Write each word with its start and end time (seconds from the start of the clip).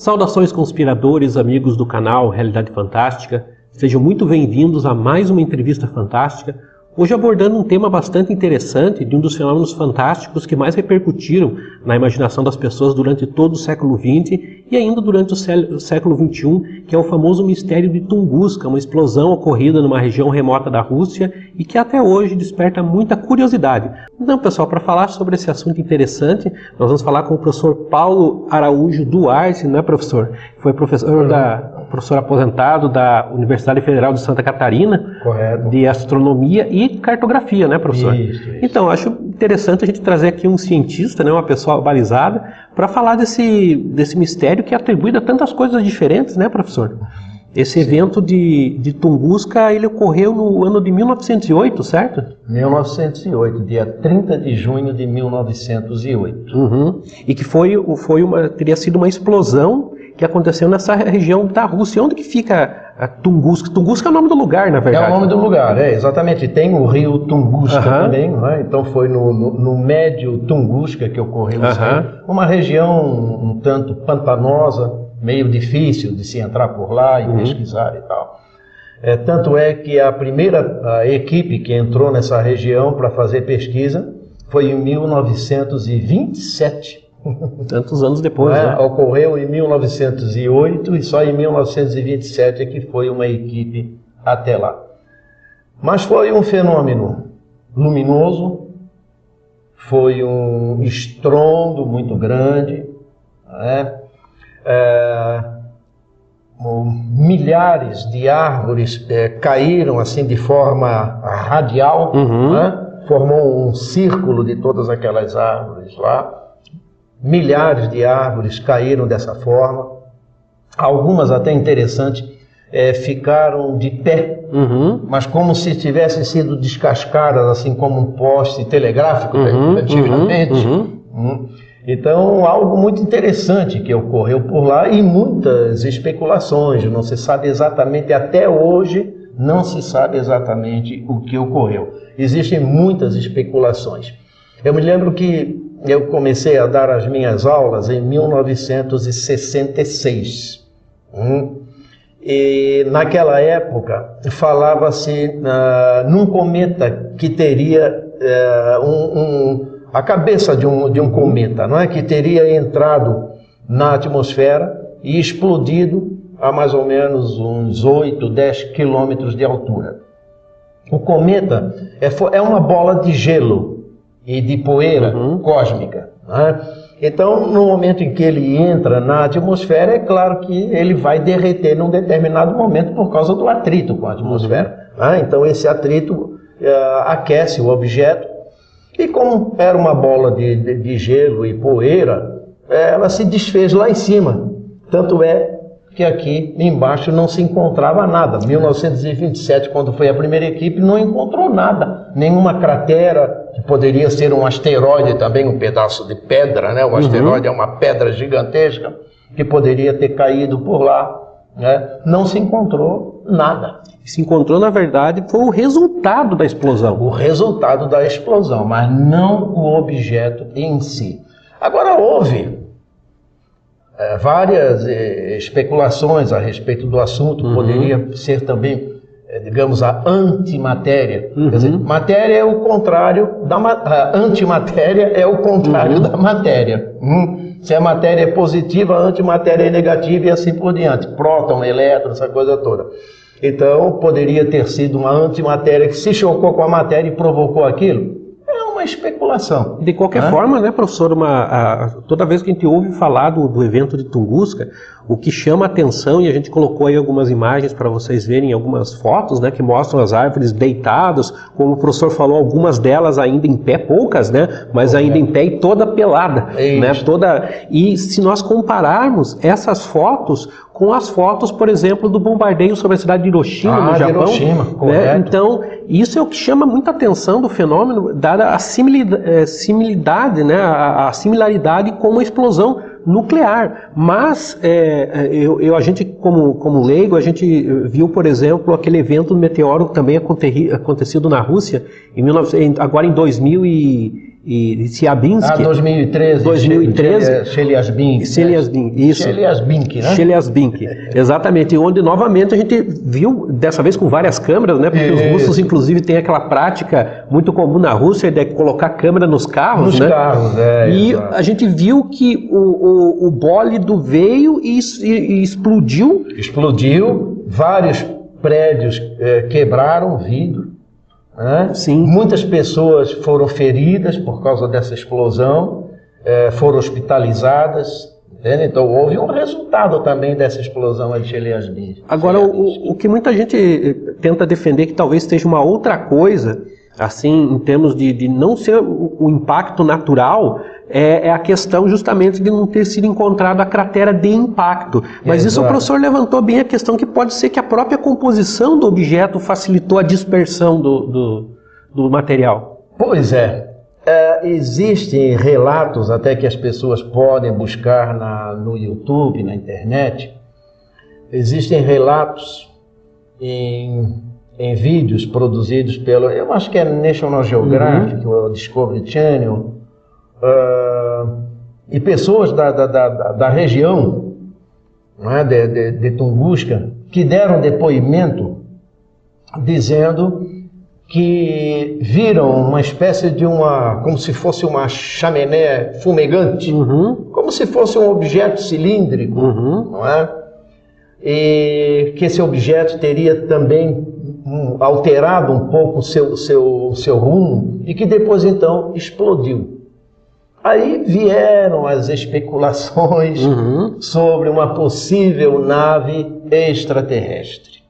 Saudações 0.00 0.50
conspiradores, 0.50 1.36
amigos 1.36 1.76
do 1.76 1.84
canal 1.84 2.30
Realidade 2.30 2.72
Fantástica. 2.72 3.46
Sejam 3.70 4.00
muito 4.00 4.24
bem-vindos 4.24 4.86
a 4.86 4.94
mais 4.94 5.28
uma 5.28 5.42
entrevista 5.42 5.86
fantástica. 5.86 6.58
Hoje 6.96 7.14
abordando 7.14 7.56
um 7.56 7.62
tema 7.62 7.88
bastante 7.88 8.32
interessante 8.32 9.04
de 9.04 9.14
um 9.14 9.20
dos 9.20 9.36
fenômenos 9.36 9.72
fantásticos 9.72 10.44
que 10.44 10.56
mais 10.56 10.74
repercutiram 10.74 11.56
na 11.86 11.94
imaginação 11.94 12.42
das 12.42 12.56
pessoas 12.56 12.94
durante 12.94 13.28
todo 13.28 13.52
o 13.52 13.56
século 13.56 13.96
XX 13.96 14.42
e 14.68 14.76
ainda 14.76 15.00
durante 15.00 15.32
o 15.32 15.78
século 15.78 16.16
XXI, 16.16 16.82
que 16.88 16.94
é 16.94 16.98
o 16.98 17.04
famoso 17.04 17.46
mistério 17.46 17.88
de 17.88 18.00
Tunguska, 18.00 18.66
uma 18.66 18.76
explosão 18.76 19.30
ocorrida 19.30 19.80
numa 19.80 20.00
região 20.00 20.30
remota 20.30 20.68
da 20.68 20.80
Rússia 20.80 21.32
e 21.56 21.64
que 21.64 21.78
até 21.78 22.02
hoje 22.02 22.34
desperta 22.34 22.82
muita 22.82 23.16
curiosidade. 23.16 23.88
Então, 24.20 24.38
pessoal, 24.38 24.66
para 24.66 24.80
falar 24.80 25.08
sobre 25.08 25.36
esse 25.36 25.48
assunto 25.48 25.80
interessante, 25.80 26.52
nós 26.76 26.88
vamos 26.88 27.02
falar 27.02 27.22
com 27.22 27.34
o 27.34 27.38
professor 27.38 27.72
Paulo 27.88 28.48
Araújo 28.50 29.04
Duarte, 29.04 29.64
né, 29.66 29.80
professor? 29.80 30.32
Foi 30.58 30.72
professor 30.72 31.28
da 31.28 31.79
professor 31.90 32.18
aposentado 32.18 32.88
da 32.88 33.28
Universidade 33.32 33.80
Federal 33.80 34.12
de 34.12 34.20
Santa 34.20 34.42
Catarina, 34.42 35.18
Correto. 35.22 35.68
de 35.68 35.86
astronomia 35.86 36.66
e 36.70 36.96
cartografia, 36.98 37.66
né, 37.66 37.78
professor? 37.78 38.14
Isso, 38.14 38.48
isso. 38.48 38.64
Então, 38.64 38.88
acho 38.88 39.08
interessante 39.08 39.84
a 39.84 39.86
gente 39.86 40.00
trazer 40.00 40.28
aqui 40.28 40.46
um 40.46 40.56
cientista, 40.56 41.24
né, 41.24 41.32
uma 41.32 41.42
pessoa 41.42 41.80
balizada, 41.80 42.44
para 42.74 42.86
falar 42.88 43.16
desse, 43.16 43.76
desse 43.76 44.16
mistério 44.16 44.62
que 44.62 44.72
é 44.72 44.76
atribuído 44.76 45.18
a 45.18 45.20
tantas 45.20 45.52
coisas 45.52 45.82
diferentes, 45.82 46.36
né, 46.36 46.48
professor? 46.48 46.96
Esse 47.54 47.80
evento 47.80 48.22
de, 48.22 48.78
de 48.78 48.92
Tunguska, 48.92 49.72
ele 49.72 49.84
ocorreu 49.84 50.32
no 50.32 50.64
ano 50.64 50.80
de 50.80 50.92
1908, 50.92 51.82
certo? 51.82 52.22
1908, 52.48 53.64
dia 53.64 53.84
30 53.84 54.38
de 54.38 54.54
junho 54.54 54.94
de 54.94 55.04
1908. 55.04 56.56
Uhum. 56.56 57.02
E 57.26 57.34
que 57.34 57.42
foi, 57.42 57.74
foi 57.96 58.22
uma, 58.22 58.48
teria 58.48 58.76
sido 58.76 58.96
uma 58.96 59.08
explosão 59.08 59.94
que 60.20 60.24
aconteceu 60.26 60.68
nessa 60.68 60.94
região 60.94 61.46
da 61.46 61.64
Rússia. 61.64 62.02
Onde 62.02 62.14
que 62.14 62.22
fica 62.22 62.92
a 62.98 63.08
Tunguska? 63.08 63.70
Tunguska 63.70 64.08
é 64.08 64.10
o 64.10 64.12
nome 64.12 64.28
do 64.28 64.34
lugar, 64.34 64.70
na 64.70 64.78
verdade. 64.78 65.06
É 65.06 65.08
o 65.08 65.12
nome 65.18 65.26
do 65.26 65.38
lugar, 65.38 65.78
é, 65.78 65.94
exatamente. 65.94 66.46
Tem 66.46 66.74
o 66.74 66.84
rio 66.84 67.20
Tunguska 67.20 67.78
Aham. 67.78 68.02
também, 68.04 68.30
não 68.30 68.46
é? 68.46 68.60
então 68.60 68.84
foi 68.84 69.08
no, 69.08 69.32
no, 69.32 69.50
no 69.54 69.78
médio 69.78 70.36
Tunguska 70.40 71.08
que 71.08 71.18
ocorreu 71.18 71.64
isso. 71.64 71.80
Aham. 71.80 72.00
aí. 72.00 72.04
Uma 72.28 72.44
região 72.44 73.00
um 73.42 73.58
tanto 73.60 73.94
pantanosa, 73.94 74.92
meio 75.22 75.48
difícil 75.48 76.14
de 76.14 76.22
se 76.22 76.38
entrar 76.38 76.68
por 76.68 76.92
lá 76.92 77.18
e 77.18 77.26
Uhum. 77.26 77.38
pesquisar 77.38 77.96
e 77.96 78.02
tal. 78.02 78.40
É, 79.02 79.16
tanto 79.16 79.56
é 79.56 79.72
que 79.72 79.98
a 79.98 80.12
primeira 80.12 80.82
a 80.98 81.06
equipe 81.06 81.60
que 81.60 81.72
entrou 81.72 82.12
nessa 82.12 82.38
região 82.42 82.92
para 82.92 83.08
fazer 83.08 83.40
pesquisa 83.46 84.06
foi 84.50 84.66
em 84.70 84.74
1927. 84.78 86.99
Tantos 87.68 88.02
anos 88.02 88.20
depois, 88.20 88.56
é? 88.56 88.66
né? 88.66 88.76
Ocorreu 88.78 89.36
em 89.38 89.46
1908 89.46 90.96
e 90.96 91.02
só 91.02 91.22
em 91.22 91.32
1927 91.36 92.62
é 92.62 92.66
que 92.66 92.80
foi 92.80 93.10
uma 93.10 93.26
equipe 93.26 93.98
até 94.24 94.56
lá. 94.56 94.78
Mas 95.82 96.04
foi 96.04 96.32
um 96.32 96.42
fenômeno 96.42 97.24
luminoso, 97.76 98.68
foi 99.76 100.22
um 100.22 100.82
estrondo 100.82 101.86
muito 101.86 102.14
grande, 102.16 102.84
não 103.48 103.62
é? 103.62 104.00
É, 104.64 105.44
milhares 107.16 108.04
de 108.10 108.28
árvores 108.28 109.04
é, 109.08 109.28
caíram 109.30 109.98
assim 109.98 110.26
de 110.26 110.36
forma 110.36 111.20
radial, 111.22 112.12
Uhum. 112.14 112.52
né? 112.52 112.86
formou 113.08 113.68
um 113.68 113.74
círculo 113.74 114.44
de 114.44 114.56
todas 114.56 114.88
aquelas 114.88 115.34
árvores 115.34 115.96
lá. 115.96 116.49
Milhares 117.22 117.88
de 117.90 118.04
árvores 118.04 118.58
caíram 118.58 119.06
dessa 119.06 119.34
forma. 119.36 119.90
Algumas 120.76 121.30
até 121.30 121.52
interessantes 121.52 122.24
eh, 122.72 122.94
ficaram 122.94 123.76
de 123.76 123.90
pé, 123.90 124.38
Uhum. 124.52 125.00
mas 125.08 125.26
como 125.26 125.54
se 125.54 125.74
tivessem 125.76 126.24
sido 126.24 126.56
descascadas, 126.56 127.46
assim 127.46 127.74
como 127.74 128.00
um 128.00 128.12
poste 128.12 128.64
telegráfico 128.64 129.36
né, 129.38 129.50
Uhum, 129.52 129.76
antigamente. 129.76 130.52
uhum, 130.66 130.86
Hum. 131.14 131.48
Então, 131.86 132.44
algo 132.46 132.76
muito 132.76 133.02
interessante 133.02 133.80
que 133.80 133.92
ocorreu 133.94 134.40
por 134.42 134.62
lá 134.62 134.88
e 134.88 135.02
muitas 135.02 135.82
especulações. 135.84 136.84
Não 136.84 137.02
se 137.02 137.16
sabe 137.16 137.48
exatamente, 137.48 138.12
até 138.12 138.48
hoje, 138.48 139.12
não 139.36 139.64
se 139.64 139.82
sabe 139.82 140.16
exatamente 140.18 141.04
o 141.08 141.20
que 141.20 141.36
ocorreu. 141.38 141.94
Existem 142.18 142.60
muitas 142.60 143.14
especulações. 143.16 144.12
Eu 144.64 144.74
me 144.74 144.80
lembro 144.80 145.12
que 145.12 145.59
eu 145.86 146.06
comecei 146.08 146.58
a 146.58 146.66
dar 146.66 146.90
as 146.90 147.06
minhas 147.06 147.46
aulas 147.46 147.88
em 147.88 148.00
1966. 148.00 150.66
Hum. 151.14 151.60
E 152.22 152.86
naquela 152.90 153.40
época 153.40 154.18
falava-se 154.30 155.40
ah, 155.44 156.04
num 156.08 156.26
cometa 156.26 157.12
que 157.16 157.28
teria 157.30 158.04
eh, 158.20 158.78
um- 158.82 159.18
um- 159.18 159.66
a 159.92 160.02
cabeça 160.02 160.54
de 160.54 160.66
um, 160.66 160.90
de 160.90 161.00
um 161.00 161.10
cometa, 161.10 161.66
não 161.66 161.78
é? 161.80 161.86
Que 161.86 162.02
teria 162.02 162.54
entrado 162.54 163.30
na 163.66 163.94
atmosfera 163.94 164.78
e 165.02 165.18
explodido 165.18 166.18
a 166.38 166.52
mais 166.52 166.74
ou 166.74 166.84
menos 166.84 167.38
uns 167.38 167.82
8, 167.84 168.28
10 168.28 168.64
quilômetros 168.74 169.34
de 169.34 169.42
altura. 169.44 170.00
O 170.90 170.98
cometa 170.98 171.74
é, 172.00 172.08
é 172.36 172.42
uma 172.42 172.60
bola 172.60 172.96
de 172.96 173.12
gelo 173.12 173.79
e 174.26 174.40
de 174.40 174.56
poeira 174.58 175.14
Uhum. 175.16 175.38
cósmica. 175.38 176.10
né? 176.28 176.60
Então, 177.02 177.46
no 177.50 177.66
momento 177.66 178.02
em 178.04 178.12
que 178.12 178.22
ele 178.22 178.56
entra 178.56 179.00
na 179.00 179.24
atmosfera, 179.24 179.94
é 179.94 179.98
claro 179.98 180.40
que 180.40 180.64
ele 180.72 180.92
vai 180.94 181.18
derreter 181.18 181.74
num 181.74 181.88
determinado 181.90 182.56
momento 182.56 182.94
por 182.94 183.10
causa 183.10 183.34
do 183.34 183.48
atrito 183.48 183.96
com 183.96 184.06
a 184.06 184.12
atmosfera. 184.12 184.88
né? 184.98 185.20
Então, 185.26 185.44
esse 185.46 185.66
atrito 185.66 186.38
eh, 186.60 187.02
aquece 187.06 187.60
o 187.60 187.68
objeto 187.68 188.28
e 188.98 189.08
como 189.08 189.54
era 189.56 189.78
uma 189.78 189.94
bola 189.94 190.30
de, 190.32 190.56
de- 190.56 190.74
de 190.74 190.98
gelo 190.98 191.46
e 191.46 191.54
poeira, 191.54 192.42
eh, 192.68 192.90
ela 192.92 193.08
se 193.08 193.24
desfez 193.24 193.72
lá 193.72 193.88
em 193.88 193.94
cima. 193.94 194.50
Tanto 194.90 195.22
é 195.22 195.58
que 195.94 196.04
aqui 196.04 196.54
embaixo 196.58 197.10
não 197.10 197.26
se 197.26 197.42
encontrava 197.42 198.06
nada. 198.06 198.46
1927, 198.46 199.70
quando 199.70 199.92
foi 199.92 200.08
a 200.08 200.14
primeira 200.14 200.46
equipe, 200.46 200.80
não 200.80 200.98
encontrou 200.98 201.52
nada. 201.52 202.12
Nenhuma 202.14 202.60
cratera, 202.60 203.48
que 203.54 203.62
poderia 203.62 204.08
ser 204.08 204.32
um 204.32 204.46
asteroide 204.46 205.14
também, 205.18 205.46
um 205.48 205.58
pedaço 205.58 206.06
de 206.06 206.14
pedra, 206.14 206.72
né? 206.72 206.84
O 206.84 206.96
asteroide 206.96 207.48
é 207.48 207.50
uma 207.50 207.76
pedra 207.78 208.12
gigantesca 208.12 208.94
que 209.34 209.44
poderia 209.44 209.92
ter 209.94 210.10
caído 210.10 210.58
por 210.60 210.82
lá. 210.82 211.18
Né? 211.56 211.98
Não 212.06 212.24
se 212.24 212.38
encontrou 212.38 213.24
nada. 213.28 213.80
Se 214.04 214.20
encontrou, 214.20 214.58
na 214.58 214.70
verdade, 214.70 215.24
foi 215.28 215.40
o 215.40 215.50
resultado 215.50 216.36
da 216.36 216.44
explosão. 216.44 217.00
O 217.00 217.10
resultado 217.10 217.88
da 217.88 218.04
explosão, 218.06 218.64
mas 218.64 218.90
não 218.90 219.52
o 219.52 219.76
objeto 219.76 220.46
em 220.54 220.80
si. 220.80 221.20
Agora 221.60 221.98
houve 222.00 222.59
várias 224.18 224.86
eh, 224.86 225.36
especulações 225.36 226.32
a 226.32 226.38
respeito 226.38 226.86
do 226.86 226.98
assunto, 226.98 227.42
poderia 227.54 228.08
ser 228.14 228.40
também, 228.42 228.94
eh, 229.28 229.40
digamos, 229.40 229.82
a 229.82 230.02
antimatéria. 230.06 231.30
Uhum. 231.36 231.50
Quer 231.50 231.56
dizer, 231.56 231.78
matéria 231.78 232.36
é 232.36 232.44
o 232.44 232.60
contrário 232.60 233.44
da 233.44 233.56
a 233.56 234.16
antimatéria 234.16 235.12
é 235.14 235.26
o 235.26 235.38
contrário 235.38 236.00
da 236.00 236.16
matéria. 236.16 236.94
Hum? 237.02 237.56
Se 237.60 237.74
a 237.74 237.80
matéria 237.80 238.22
é 238.22 238.26
positiva, 238.28 238.96
a 238.96 239.00
antimatéria 239.00 239.64
é 239.64 239.70
negativa 239.70 240.26
e 240.26 240.30
assim 240.30 240.54
por 240.54 240.72
diante. 240.72 241.06
Próton, 241.08 241.62
elétron, 241.62 242.12
essa 242.12 242.28
coisa 242.28 242.56
toda. 242.56 242.86
Então, 243.42 243.92
poderia 243.92 244.46
ter 244.46 244.66
sido 244.66 244.98
uma 244.98 245.10
antimatéria 245.10 245.88
que 245.88 245.96
se 245.96 246.14
chocou 246.14 246.54
com 246.54 246.62
a 246.62 246.68
matéria 246.68 247.08
e 247.08 247.12
provocou 247.12 247.64
aquilo? 247.64 248.19
Uma 248.80 248.84
especulação. 248.86 249.78
De 249.82 249.92
qualquer 249.92 250.22
Hã? 250.24 250.30
forma, 250.30 250.58
né, 250.58 250.70
professor, 250.72 251.12
uma, 251.12 251.42
a- 251.44 251.88
toda 252.08 252.24
vez 252.24 252.40
que 252.40 252.50
a 252.50 252.54
gente 252.54 252.66
ouve 252.66 252.92
falar 252.92 253.28
do, 253.28 253.46
do 253.46 253.62
evento 253.62 253.94
de 253.94 254.04
Tunguska, 254.04 254.70
o 255.08 255.16
que 255.16 255.30
chama 255.30 255.64
a 255.64 255.66
atenção, 255.66 256.20
e 256.20 256.28
a 256.28 256.32
gente 256.32 256.50
colocou 256.50 256.86
aí 256.86 256.96
algumas 256.96 257.30
imagens 257.30 257.72
para 257.72 257.88
vocês 257.88 258.26
verem, 258.26 258.52
algumas 258.52 258.94
fotos, 258.94 259.40
né, 259.40 259.50
que 259.50 259.62
mostram 259.62 260.00
as 260.00 260.12
árvores 260.12 260.52
deitadas, 260.52 261.32
como 261.56 261.72
o 261.72 261.76
professor 261.76 262.10
falou, 262.10 262.36
algumas 262.36 262.78
delas 262.78 263.18
ainda 263.18 263.46
em 263.46 263.56
pé, 263.56 263.78
poucas, 263.78 264.30
né, 264.30 264.66
mas 264.72 264.94
ainda 264.94 265.18
em 265.18 265.26
pé 265.26 265.44
e 265.44 265.58
toda 265.58 265.86
pelada, 265.86 266.48
É 266.56 266.78
né, 266.78 266.94
toda. 266.94 267.48
E 267.70 267.96
se 267.96 268.20
nós 268.20 268.40
compararmos 268.42 269.36
essas 269.42 269.84
fotos 269.84 270.48
com 270.72 270.92
as 270.92 271.10
fotos, 271.10 271.52
por 271.52 271.68
exemplo, 271.68 272.08
do 272.08 272.18
bombardeio 272.18 272.74
sobre 272.74 272.94
a 272.94 272.98
cidade 272.98 273.22
de 273.22 273.28
Hiroshima, 273.28 273.74
Ah, 273.74 273.80
no 273.92 273.96
Japão, 273.96 274.22
Hiroshima, 274.22 274.64
né, 274.86 275.18
então, 275.18 275.60
isso 275.88 276.18
é 276.18 276.22
o 276.22 276.26
que 276.26 276.36
chama 276.36 276.64
muita 276.64 276.90
atenção 276.90 277.40
do 277.42 277.48
fenômeno, 277.48 278.14
dada 278.14 278.50
a 278.50 278.54
eh, 278.56 279.46
similidade, 279.46 280.42
né, 280.44 280.54
a, 280.54 281.08
a 281.08 281.12
similaridade 281.12 281.92
com 281.92 282.08
uma 282.08 282.22
explosão 282.22 282.80
nuclear. 283.06 283.90
Mas 283.96 284.58
eh, 284.62 285.10
eh, 285.12 285.28
eu, 285.32 285.60
eu- 285.60 285.76
a 285.76 285.80
gente, 285.80 286.04
como, 286.04 286.54
como 286.54 286.82
leigo, 286.84 287.16
a 287.16 287.20
gente 287.20 287.62
viu, 287.88 288.08
por 288.08 288.26
exemplo, 288.26 288.72
aquele 288.74 288.98
evento 288.98 289.34
meteoro 289.34 289.86
também 289.86 290.16
aconte- 290.16 290.70
acontecido 290.72 291.28
na 291.28 291.40
Rússia, 291.40 291.84
em 292.16 292.22
19, 292.24 292.56
em- 292.58 292.74
agora 292.78 293.06
em 293.06 293.12
e 293.66 294.29
Siabinsky. 294.42 295.62
Ah, 295.62 295.64
2013. 295.64 296.42
2013. 296.44 297.44
Chelyabinsk. 297.44 298.32
Chelyabinsk, 298.34 298.98
isso. 298.98 299.22
Chelyabinsk, 299.22 299.94
né? 299.96 300.14
Chelyabinsk, 300.14 300.82
exatamente. 301.14 301.76
Onde, 301.76 302.00
novamente, 302.00 302.54
a 302.54 302.56
gente 302.56 302.80
viu, 302.80 303.48
dessa 303.50 303.82
vez 303.82 303.98
com 303.98 304.08
várias 304.08 304.38
câmeras, 304.38 304.78
né? 304.78 304.88
Porque 304.88 305.10
os 305.10 305.20
russos, 305.32 305.58
inclusive, 305.58 306.00
têm 306.00 306.16
aquela 306.16 306.40
prática 306.40 307.26
muito 307.30 307.52
comum 307.52 307.78
na 307.78 307.92
Rússia 307.92 308.30
de 308.30 308.46
colocar 308.46 308.90
câmera 308.90 309.26
nos 309.26 309.44
carros, 309.44 309.86
nos 309.86 310.00
né? 310.00 310.08
carros, 310.08 310.58
é. 310.58 310.90
E 310.90 311.14
a 311.14 311.42
gente 311.42 311.66
viu 311.66 312.04
que 312.04 312.48
o, 312.50 312.56
o, 312.56 313.26
o 313.26 313.30
bólido 313.30 314.00
veio 314.00 314.58
e, 314.64 314.78
e, 315.02 315.06
e 315.06 315.42
explodiu. 315.42 316.24
Explodiu, 316.34 317.44
vários 317.46 318.02
prédios 318.40 319.02
é, 319.18 319.42
quebraram 319.42 320.16
vidro. 320.16 320.69
Né? 321.40 321.70
Sim. 321.72 322.06
Muitas 322.06 322.44
pessoas 322.44 323.12
foram 323.12 323.48
feridas 323.48 324.18
por 324.18 324.42
causa 324.42 324.68
dessa 324.68 324.92
explosão, 324.92 325.88
é, 326.22 326.50
foram 326.50 326.78
hospitalizadas. 326.78 328.10
Entende? 328.38 328.64
Então 328.64 328.88
houve 328.88 329.18
um 329.18 329.26
resultado 329.26 330.00
também 330.02 330.34
dessa 330.34 330.60
explosão 330.60 331.12
de 331.20 331.28
Chelyabinsk. 331.28 332.02
Agora, 332.08 332.40
o, 332.40 332.90
o 332.90 332.94
que 332.94 333.06
muita 333.06 333.34
gente 333.34 333.54
eh, 333.54 334.12
tenta 334.18 334.46
defender 334.46 334.86
que 334.86 334.94
talvez 334.94 335.24
seja 335.24 335.46
uma 335.46 335.62
outra 335.62 335.98
coisa, 335.98 336.62
assim, 336.98 337.54
em 337.54 337.58
termos 337.58 337.94
de, 337.94 338.12
de 338.12 338.28
não 338.28 338.56
ser 338.56 338.78
o, 338.78 339.16
o 339.18 339.30
impacto 339.30 339.82
natural, 339.82 340.60
é, 340.88 341.28
é, 341.28 341.30
a 341.30 341.38
questão 341.38 341.88
justamente 341.88 342.42
de 342.42 342.50
não 342.50 342.66
ter 342.66 342.84
sido 342.84 343.06
encontrada 343.06 343.62
a 343.62 343.66
cratera 343.66 344.12
de 344.12 344.28
impacto. 344.28 345.02
Mas 345.24 345.44
isso 345.44 345.62
o 345.62 345.66
professor 345.66 346.00
levantou 346.00 346.42
bem 346.42 346.60
a 346.60 346.64
questão 346.64 346.96
que 346.96 347.06
pode 347.06 347.32
ser 347.32 347.48
que 347.48 347.60
a 347.60 347.62
própria 347.62 347.96
composição 347.96 348.78
do 348.78 348.86
objeto 348.86 349.38
facilitou 349.38 349.98
a 349.98 350.02
dispersão 350.02 350.80
do, 350.80 351.06
do, 351.06 351.50
do 351.94 352.10
material. 352.10 352.84
Pois 352.98 353.32
é. 353.32 353.72
é. 354.04 354.48
Existem 354.48 355.36
relatos 355.36 356.10
até 356.10 356.34
que 356.34 356.46
as 356.46 356.56
pessoas 356.56 357.02
podem 357.02 357.52
buscar 357.52 358.12
na, 358.14 358.54
no 358.54 358.76
YouTube, 358.76 359.42
na 359.44 359.54
internet. 359.54 360.36
Existem 361.32 361.80
relatos 361.80 362.68
em, 363.40 364.22
em 364.60 364.74
vídeos 364.74 365.24
produzidos 365.24 365.96
pelo, 365.96 366.28
eu 366.28 366.52
acho 366.52 366.70
que 366.70 366.76
é 366.76 366.84
National 366.84 367.42
Geographic, 367.42 368.26
uhum. 368.26 368.30
ou 368.30 368.52
Discovery 368.52 369.10
Channel, 369.10 369.74
uh, 370.42 371.38
e 371.90 371.98
pessoas 371.98 372.52
da, 372.52 372.70
da, 372.70 372.86
da, 372.86 373.08
da 373.08 373.48
região 373.48 374.34
né, 375.18 375.42
de, 375.44 375.66
de, 375.66 375.92
de 375.92 376.10
Tunguska 376.10 376.90
que 377.10 377.24
deram 377.24 377.62
depoimento 377.62 378.58
dizendo 379.64 380.46
que 381.08 381.98
viram 382.02 382.50
uma 382.50 382.82
espécie 382.82 383.30
de 383.30 383.46
uma, 383.46 384.02
como 384.02 384.18
se 384.18 384.34
fosse 384.34 384.66
uma 384.66 384.88
chaminé 384.88 385.94
fumegante, 386.02 386.70
uhum. 386.70 387.30
como 387.32 387.50
se 387.50 387.66
fosse 387.66 387.98
um 387.98 388.10
objeto 388.10 388.60
cilíndrico, 388.60 389.40
uhum. 389.40 389.90
não 389.90 390.06
é? 390.06 390.30
E 391.22 392.12
que 392.16 392.26
esse 392.26 392.40
objeto 392.40 392.98
teria 392.98 393.46
também 393.46 394.09
alterado 394.78 395.52
um 395.52 395.68
pouco 395.68 395.98
o 395.98 396.02
seu, 396.02 396.36
seu, 396.36 396.92
seu 396.94 397.18
rumo 397.18 397.80
e 397.84 397.94
que 397.94 398.06
depois 398.06 398.44
então 398.44 398.92
explodiu. 398.94 399.80
Aí 400.62 401.02
vieram 401.06 401.86
as 401.86 402.08
especulações 402.08 403.42
uhum. 403.42 404.00
sobre 404.00 404.48
uma 404.48 404.74
possível 404.74 405.58
nave 405.58 406.40
extraterrestre. 406.50 407.80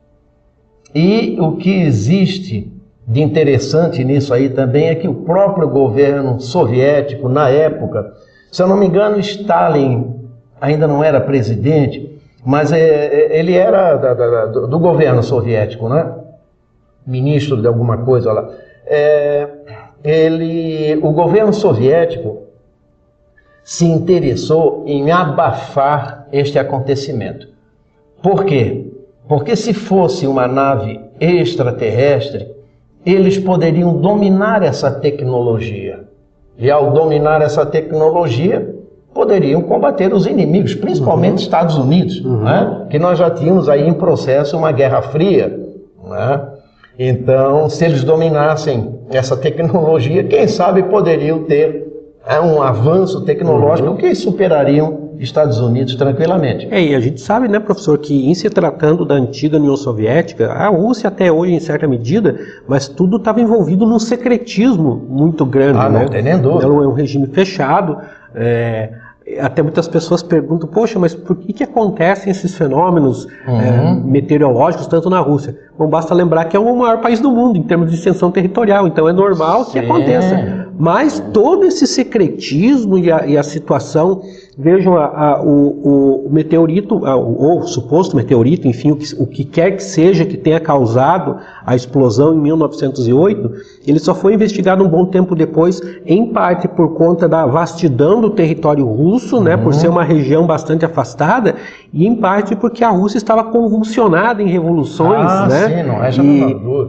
E 0.94 1.36
o 1.40 1.56
que 1.56 1.82
existe 1.82 2.72
de 3.06 3.20
interessante 3.20 4.04
nisso 4.04 4.32
aí 4.32 4.48
também 4.48 4.88
é 4.88 4.94
que 4.94 5.08
o 5.08 5.14
próprio 5.14 5.68
governo 5.68 6.40
soviético, 6.40 7.28
na 7.28 7.48
época, 7.48 8.12
se 8.52 8.62
eu 8.62 8.68
não 8.68 8.76
me 8.76 8.86
engano, 8.86 9.18
Stalin 9.18 10.14
ainda 10.60 10.86
não 10.86 11.02
era 11.02 11.20
presidente, 11.20 12.20
mas 12.44 12.72
é, 12.72 12.78
é, 12.78 13.38
ele 13.38 13.54
era 13.54 13.96
do 13.96 14.78
governo 14.78 15.22
soviético, 15.22 15.88
né? 15.88 16.19
Ministro 17.06 17.60
de 17.60 17.66
alguma 17.66 17.98
coisa 17.98 18.32
lá. 18.32 18.50
É, 18.86 19.48
ele, 20.02 20.98
o 21.02 21.12
governo 21.12 21.52
soviético 21.52 22.42
se 23.62 23.84
interessou 23.84 24.84
em 24.86 25.10
abafar 25.10 26.26
este 26.32 26.58
acontecimento. 26.58 27.48
Por 28.22 28.44
quê? 28.44 28.86
Porque 29.28 29.54
se 29.54 29.72
fosse 29.72 30.26
uma 30.26 30.48
nave 30.48 31.00
extraterrestre, 31.20 32.48
eles 33.04 33.38
poderiam 33.38 33.96
dominar 33.96 34.62
essa 34.62 34.90
tecnologia. 34.90 36.04
E 36.58 36.70
ao 36.70 36.92
dominar 36.92 37.40
essa 37.40 37.64
tecnologia, 37.64 38.74
poderiam 39.14 39.62
combater 39.62 40.12
os 40.12 40.26
inimigos, 40.26 40.74
principalmente 40.74 41.36
os 41.36 41.42
uhum. 41.42 41.46
Estados 41.46 41.78
Unidos, 41.78 42.24
uhum. 42.24 42.42
né? 42.42 42.86
que 42.90 42.98
nós 42.98 43.18
já 43.18 43.30
tínhamos 43.30 43.68
aí 43.68 43.86
em 43.86 43.94
processo 43.94 44.56
uma 44.56 44.72
guerra 44.72 45.02
fria. 45.02 45.58
Né? 46.04 46.48
Então, 47.02 47.66
se 47.70 47.82
eles 47.82 48.04
dominassem 48.04 49.00
essa 49.08 49.34
tecnologia, 49.34 50.22
quem 50.22 50.46
sabe 50.46 50.82
poderiam 50.82 51.44
ter 51.44 51.88
é 52.26 52.38
um 52.38 52.60
avanço 52.60 53.24
tecnológico 53.24 53.88
uhum. 53.88 53.96
que 53.96 54.14
superariam 54.14 55.12
Estados 55.18 55.58
Unidos 55.60 55.94
tranquilamente. 55.94 56.68
É, 56.70 56.82
e 56.82 56.94
a 56.94 57.00
gente 57.00 57.18
sabe, 57.22 57.48
né, 57.48 57.58
professor, 57.58 57.96
que 57.96 58.28
em 58.28 58.34
se 58.34 58.50
tratando 58.50 59.06
da 59.06 59.14
antiga 59.14 59.56
União 59.56 59.78
Soviética, 59.78 60.52
a 60.52 60.68
Rússia 60.68 61.08
até 61.08 61.32
hoje 61.32 61.54
em 61.54 61.60
certa 61.60 61.88
medida, 61.88 62.38
mas 62.68 62.86
tudo 62.86 63.16
estava 63.16 63.40
envolvido 63.40 63.86
num 63.86 63.98
secretismo 63.98 65.02
muito 65.08 65.46
grande. 65.46 65.78
Ah, 65.78 65.88
né? 65.88 66.00
não 66.00 66.08
tem 66.10 66.22
nem 66.22 66.38
dúvida. 66.38 66.66
Então, 66.66 66.84
é 66.84 66.86
um 66.86 66.92
regime 66.92 67.26
fechado. 67.28 67.96
É, 68.34 68.90
até 69.38 69.62
muitas 69.62 69.86
pessoas 69.86 70.22
perguntam, 70.22 70.68
poxa, 70.68 70.98
mas 70.98 71.14
por 71.14 71.36
que, 71.36 71.52
que 71.52 71.64
acontecem 71.64 72.30
esses 72.30 72.54
fenômenos 72.54 73.26
uhum. 73.46 73.60
é, 73.60 73.94
meteorológicos 74.04 74.86
tanto 74.86 75.10
na 75.10 75.20
Rússia? 75.20 75.56
Bom, 75.78 75.88
basta 75.88 76.14
lembrar 76.14 76.46
que 76.46 76.56
é 76.56 76.60
o 76.60 76.76
maior 76.76 77.00
país 77.00 77.20
do 77.20 77.30
mundo 77.30 77.58
em 77.58 77.62
termos 77.62 77.90
de 77.90 77.96
extensão 77.96 78.30
territorial, 78.30 78.86
então 78.86 79.08
é 79.08 79.12
normal 79.12 79.64
Sim. 79.64 79.72
que 79.72 79.78
aconteça. 79.80 80.68
Mas 80.78 81.20
todo 81.32 81.66
esse 81.66 81.86
secretismo 81.86 82.98
e 82.98 83.12
a, 83.12 83.26
e 83.26 83.36
a 83.36 83.42
situação 83.42 84.22
Vejam 84.62 84.94
a, 84.94 85.06
a, 85.06 85.42
o, 85.42 86.26
o, 86.26 86.28
meteorito, 86.30 87.06
a, 87.06 87.16
o, 87.16 87.60
o, 87.60 87.62
suposto 87.62 88.14
meteorito, 88.14 88.68
enfim, 88.68 88.90
o 88.90 88.96
que, 88.96 89.14
o 89.18 89.26
que 89.26 89.42
quer 89.42 89.70
que 89.70 89.82
seja 89.82 90.26
que 90.26 90.36
tenha 90.36 90.60
causado 90.60 91.38
a 91.64 91.74
explosão 91.74 92.34
em 92.34 92.38
1908, 92.40 93.50
ele 93.86 93.98
só 93.98 94.14
foi 94.14 94.34
investigado 94.34 94.84
um 94.84 94.88
bom 94.88 95.06
tempo 95.06 95.34
depois, 95.34 95.80
em 96.04 96.26
parte 96.26 96.68
por 96.68 96.94
conta 96.94 97.26
da 97.26 97.46
vastidão 97.46 98.20
do 98.20 98.28
território 98.28 98.84
russo, 98.84 99.38
uhum. 99.38 99.44
né, 99.44 99.56
por 99.56 99.72
ser 99.72 99.88
uma 99.88 100.04
região 100.04 100.46
bastante 100.46 100.84
afastada, 100.84 101.54
e 101.90 102.06
em 102.06 102.14
parte 102.14 102.54
porque 102.54 102.84
a 102.84 102.90
Rússia 102.90 103.16
estava 103.16 103.44
convulsionada 103.44 104.42
em 104.42 104.46
revoluções, 104.46 105.30
ah, 105.30 105.46
né? 105.48 105.68
Sim, 105.68 105.82
não 105.88 106.04
é 106.04 106.10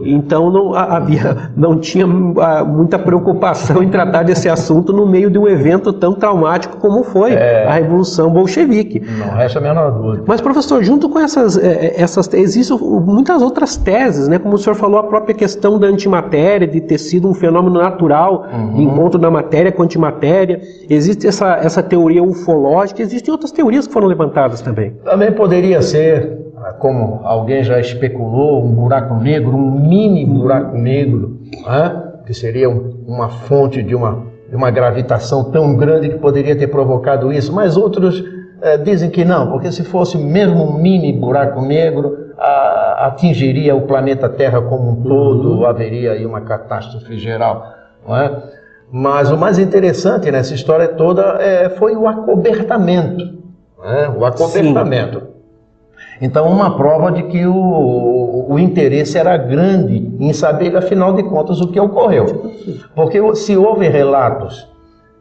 e, 0.04 0.12
então 0.12 0.50
não 0.50 0.74
havia, 0.74 1.50
não 1.56 1.78
tinha 1.78 2.04
ah, 2.04 2.62
muita 2.64 2.98
preocupação 2.98 3.82
em 3.82 3.88
tratar 3.88 4.24
desse 4.24 4.48
assunto 4.48 4.92
no 4.92 5.06
meio 5.06 5.30
de 5.30 5.38
um 5.38 5.48
evento 5.48 5.90
tão 5.90 6.12
traumático 6.12 6.76
como 6.76 7.02
foi. 7.02 7.32
É 7.32 7.61
a 7.68 7.74
Revolução 7.74 8.30
Bolchevique. 8.30 9.00
Não 9.00 9.34
resta 9.34 9.58
a 9.58 9.62
menor 9.62 9.90
dúvida. 9.90 10.24
Mas, 10.26 10.40
professor, 10.40 10.82
junto 10.82 11.08
com 11.08 11.18
essas, 11.18 11.56
é, 11.56 11.86
é, 11.86 12.00
essas 12.00 12.32
existem 12.34 12.76
muitas 12.78 13.42
outras 13.42 13.76
teses, 13.76 14.28
né? 14.28 14.38
Como 14.38 14.54
o 14.54 14.58
senhor 14.58 14.74
falou, 14.76 14.98
a 14.98 15.02
própria 15.02 15.34
questão 15.34 15.78
da 15.78 15.86
antimatéria, 15.86 16.66
de 16.66 16.80
ter 16.80 16.98
sido 16.98 17.28
um 17.28 17.34
fenômeno 17.34 17.80
natural, 17.80 18.46
uhum. 18.52 18.74
de 18.74 18.82
encontro 18.82 19.18
da 19.18 19.30
matéria 19.30 19.72
com 19.72 19.82
antimatéria. 19.82 20.60
Existe 20.88 21.26
essa, 21.26 21.56
essa 21.56 21.82
teoria 21.82 22.22
ufológica, 22.22 23.02
existem 23.02 23.32
outras 23.32 23.52
teorias 23.52 23.86
que 23.86 23.92
foram 23.92 24.08
levantadas 24.08 24.60
também. 24.60 24.92
Também 25.04 25.32
poderia 25.32 25.82
ser, 25.82 26.38
como 26.78 27.20
alguém 27.24 27.62
já 27.62 27.78
especulou, 27.80 28.64
um 28.64 28.74
buraco 28.74 29.14
negro, 29.14 29.56
um 29.56 29.70
mini 29.88 30.24
buraco 30.24 30.76
negro, 30.76 31.38
né? 31.66 32.02
que 32.26 32.34
seria 32.34 32.68
uma 32.70 33.28
fonte 33.28 33.82
de 33.82 33.94
uma 33.94 34.31
uma 34.56 34.70
gravitação 34.70 35.50
tão 35.50 35.74
grande 35.76 36.08
que 36.08 36.18
poderia 36.18 36.56
ter 36.56 36.68
provocado 36.68 37.32
isso, 37.32 37.52
mas 37.52 37.76
outros 37.76 38.22
eh, 38.60 38.76
dizem 38.76 39.10
que 39.10 39.24
não, 39.24 39.50
porque 39.50 39.72
se 39.72 39.82
fosse 39.82 40.18
mesmo 40.18 40.62
um 40.62 40.74
mini 40.74 41.12
buraco 41.12 41.62
negro, 41.62 42.32
a, 42.38 43.06
atingiria 43.06 43.74
o 43.74 43.82
planeta 43.82 44.28
Terra 44.28 44.60
como 44.60 44.90
um 44.90 45.02
todo, 45.02 45.58
uhum. 45.58 45.66
haveria 45.66 46.12
aí 46.12 46.26
uma 46.26 46.42
catástrofe 46.42 47.18
geral. 47.18 47.66
Não 48.06 48.16
é? 48.16 48.42
Mas 48.90 49.30
o 49.30 49.38
mais 49.38 49.58
interessante 49.58 50.30
nessa 50.30 50.54
história 50.54 50.88
toda 50.88 51.38
é, 51.40 51.70
foi 51.70 51.96
o 51.96 52.06
acobertamento. 52.06 53.40
É? 53.82 54.08
O 54.08 54.24
acobertamento. 54.24 55.20
Sim. 55.20 55.31
Então, 56.20 56.48
uma 56.48 56.76
prova 56.76 57.10
de 57.10 57.24
que 57.24 57.44
o, 57.46 58.46
o 58.48 58.58
interesse 58.58 59.18
era 59.18 59.36
grande 59.36 60.10
em 60.20 60.32
saber, 60.32 60.76
afinal 60.76 61.12
de 61.14 61.22
contas, 61.24 61.60
o 61.60 61.68
que 61.68 61.80
ocorreu. 61.80 62.52
Porque 62.94 63.20
se 63.34 63.56
houve 63.56 63.88
relatos 63.88 64.68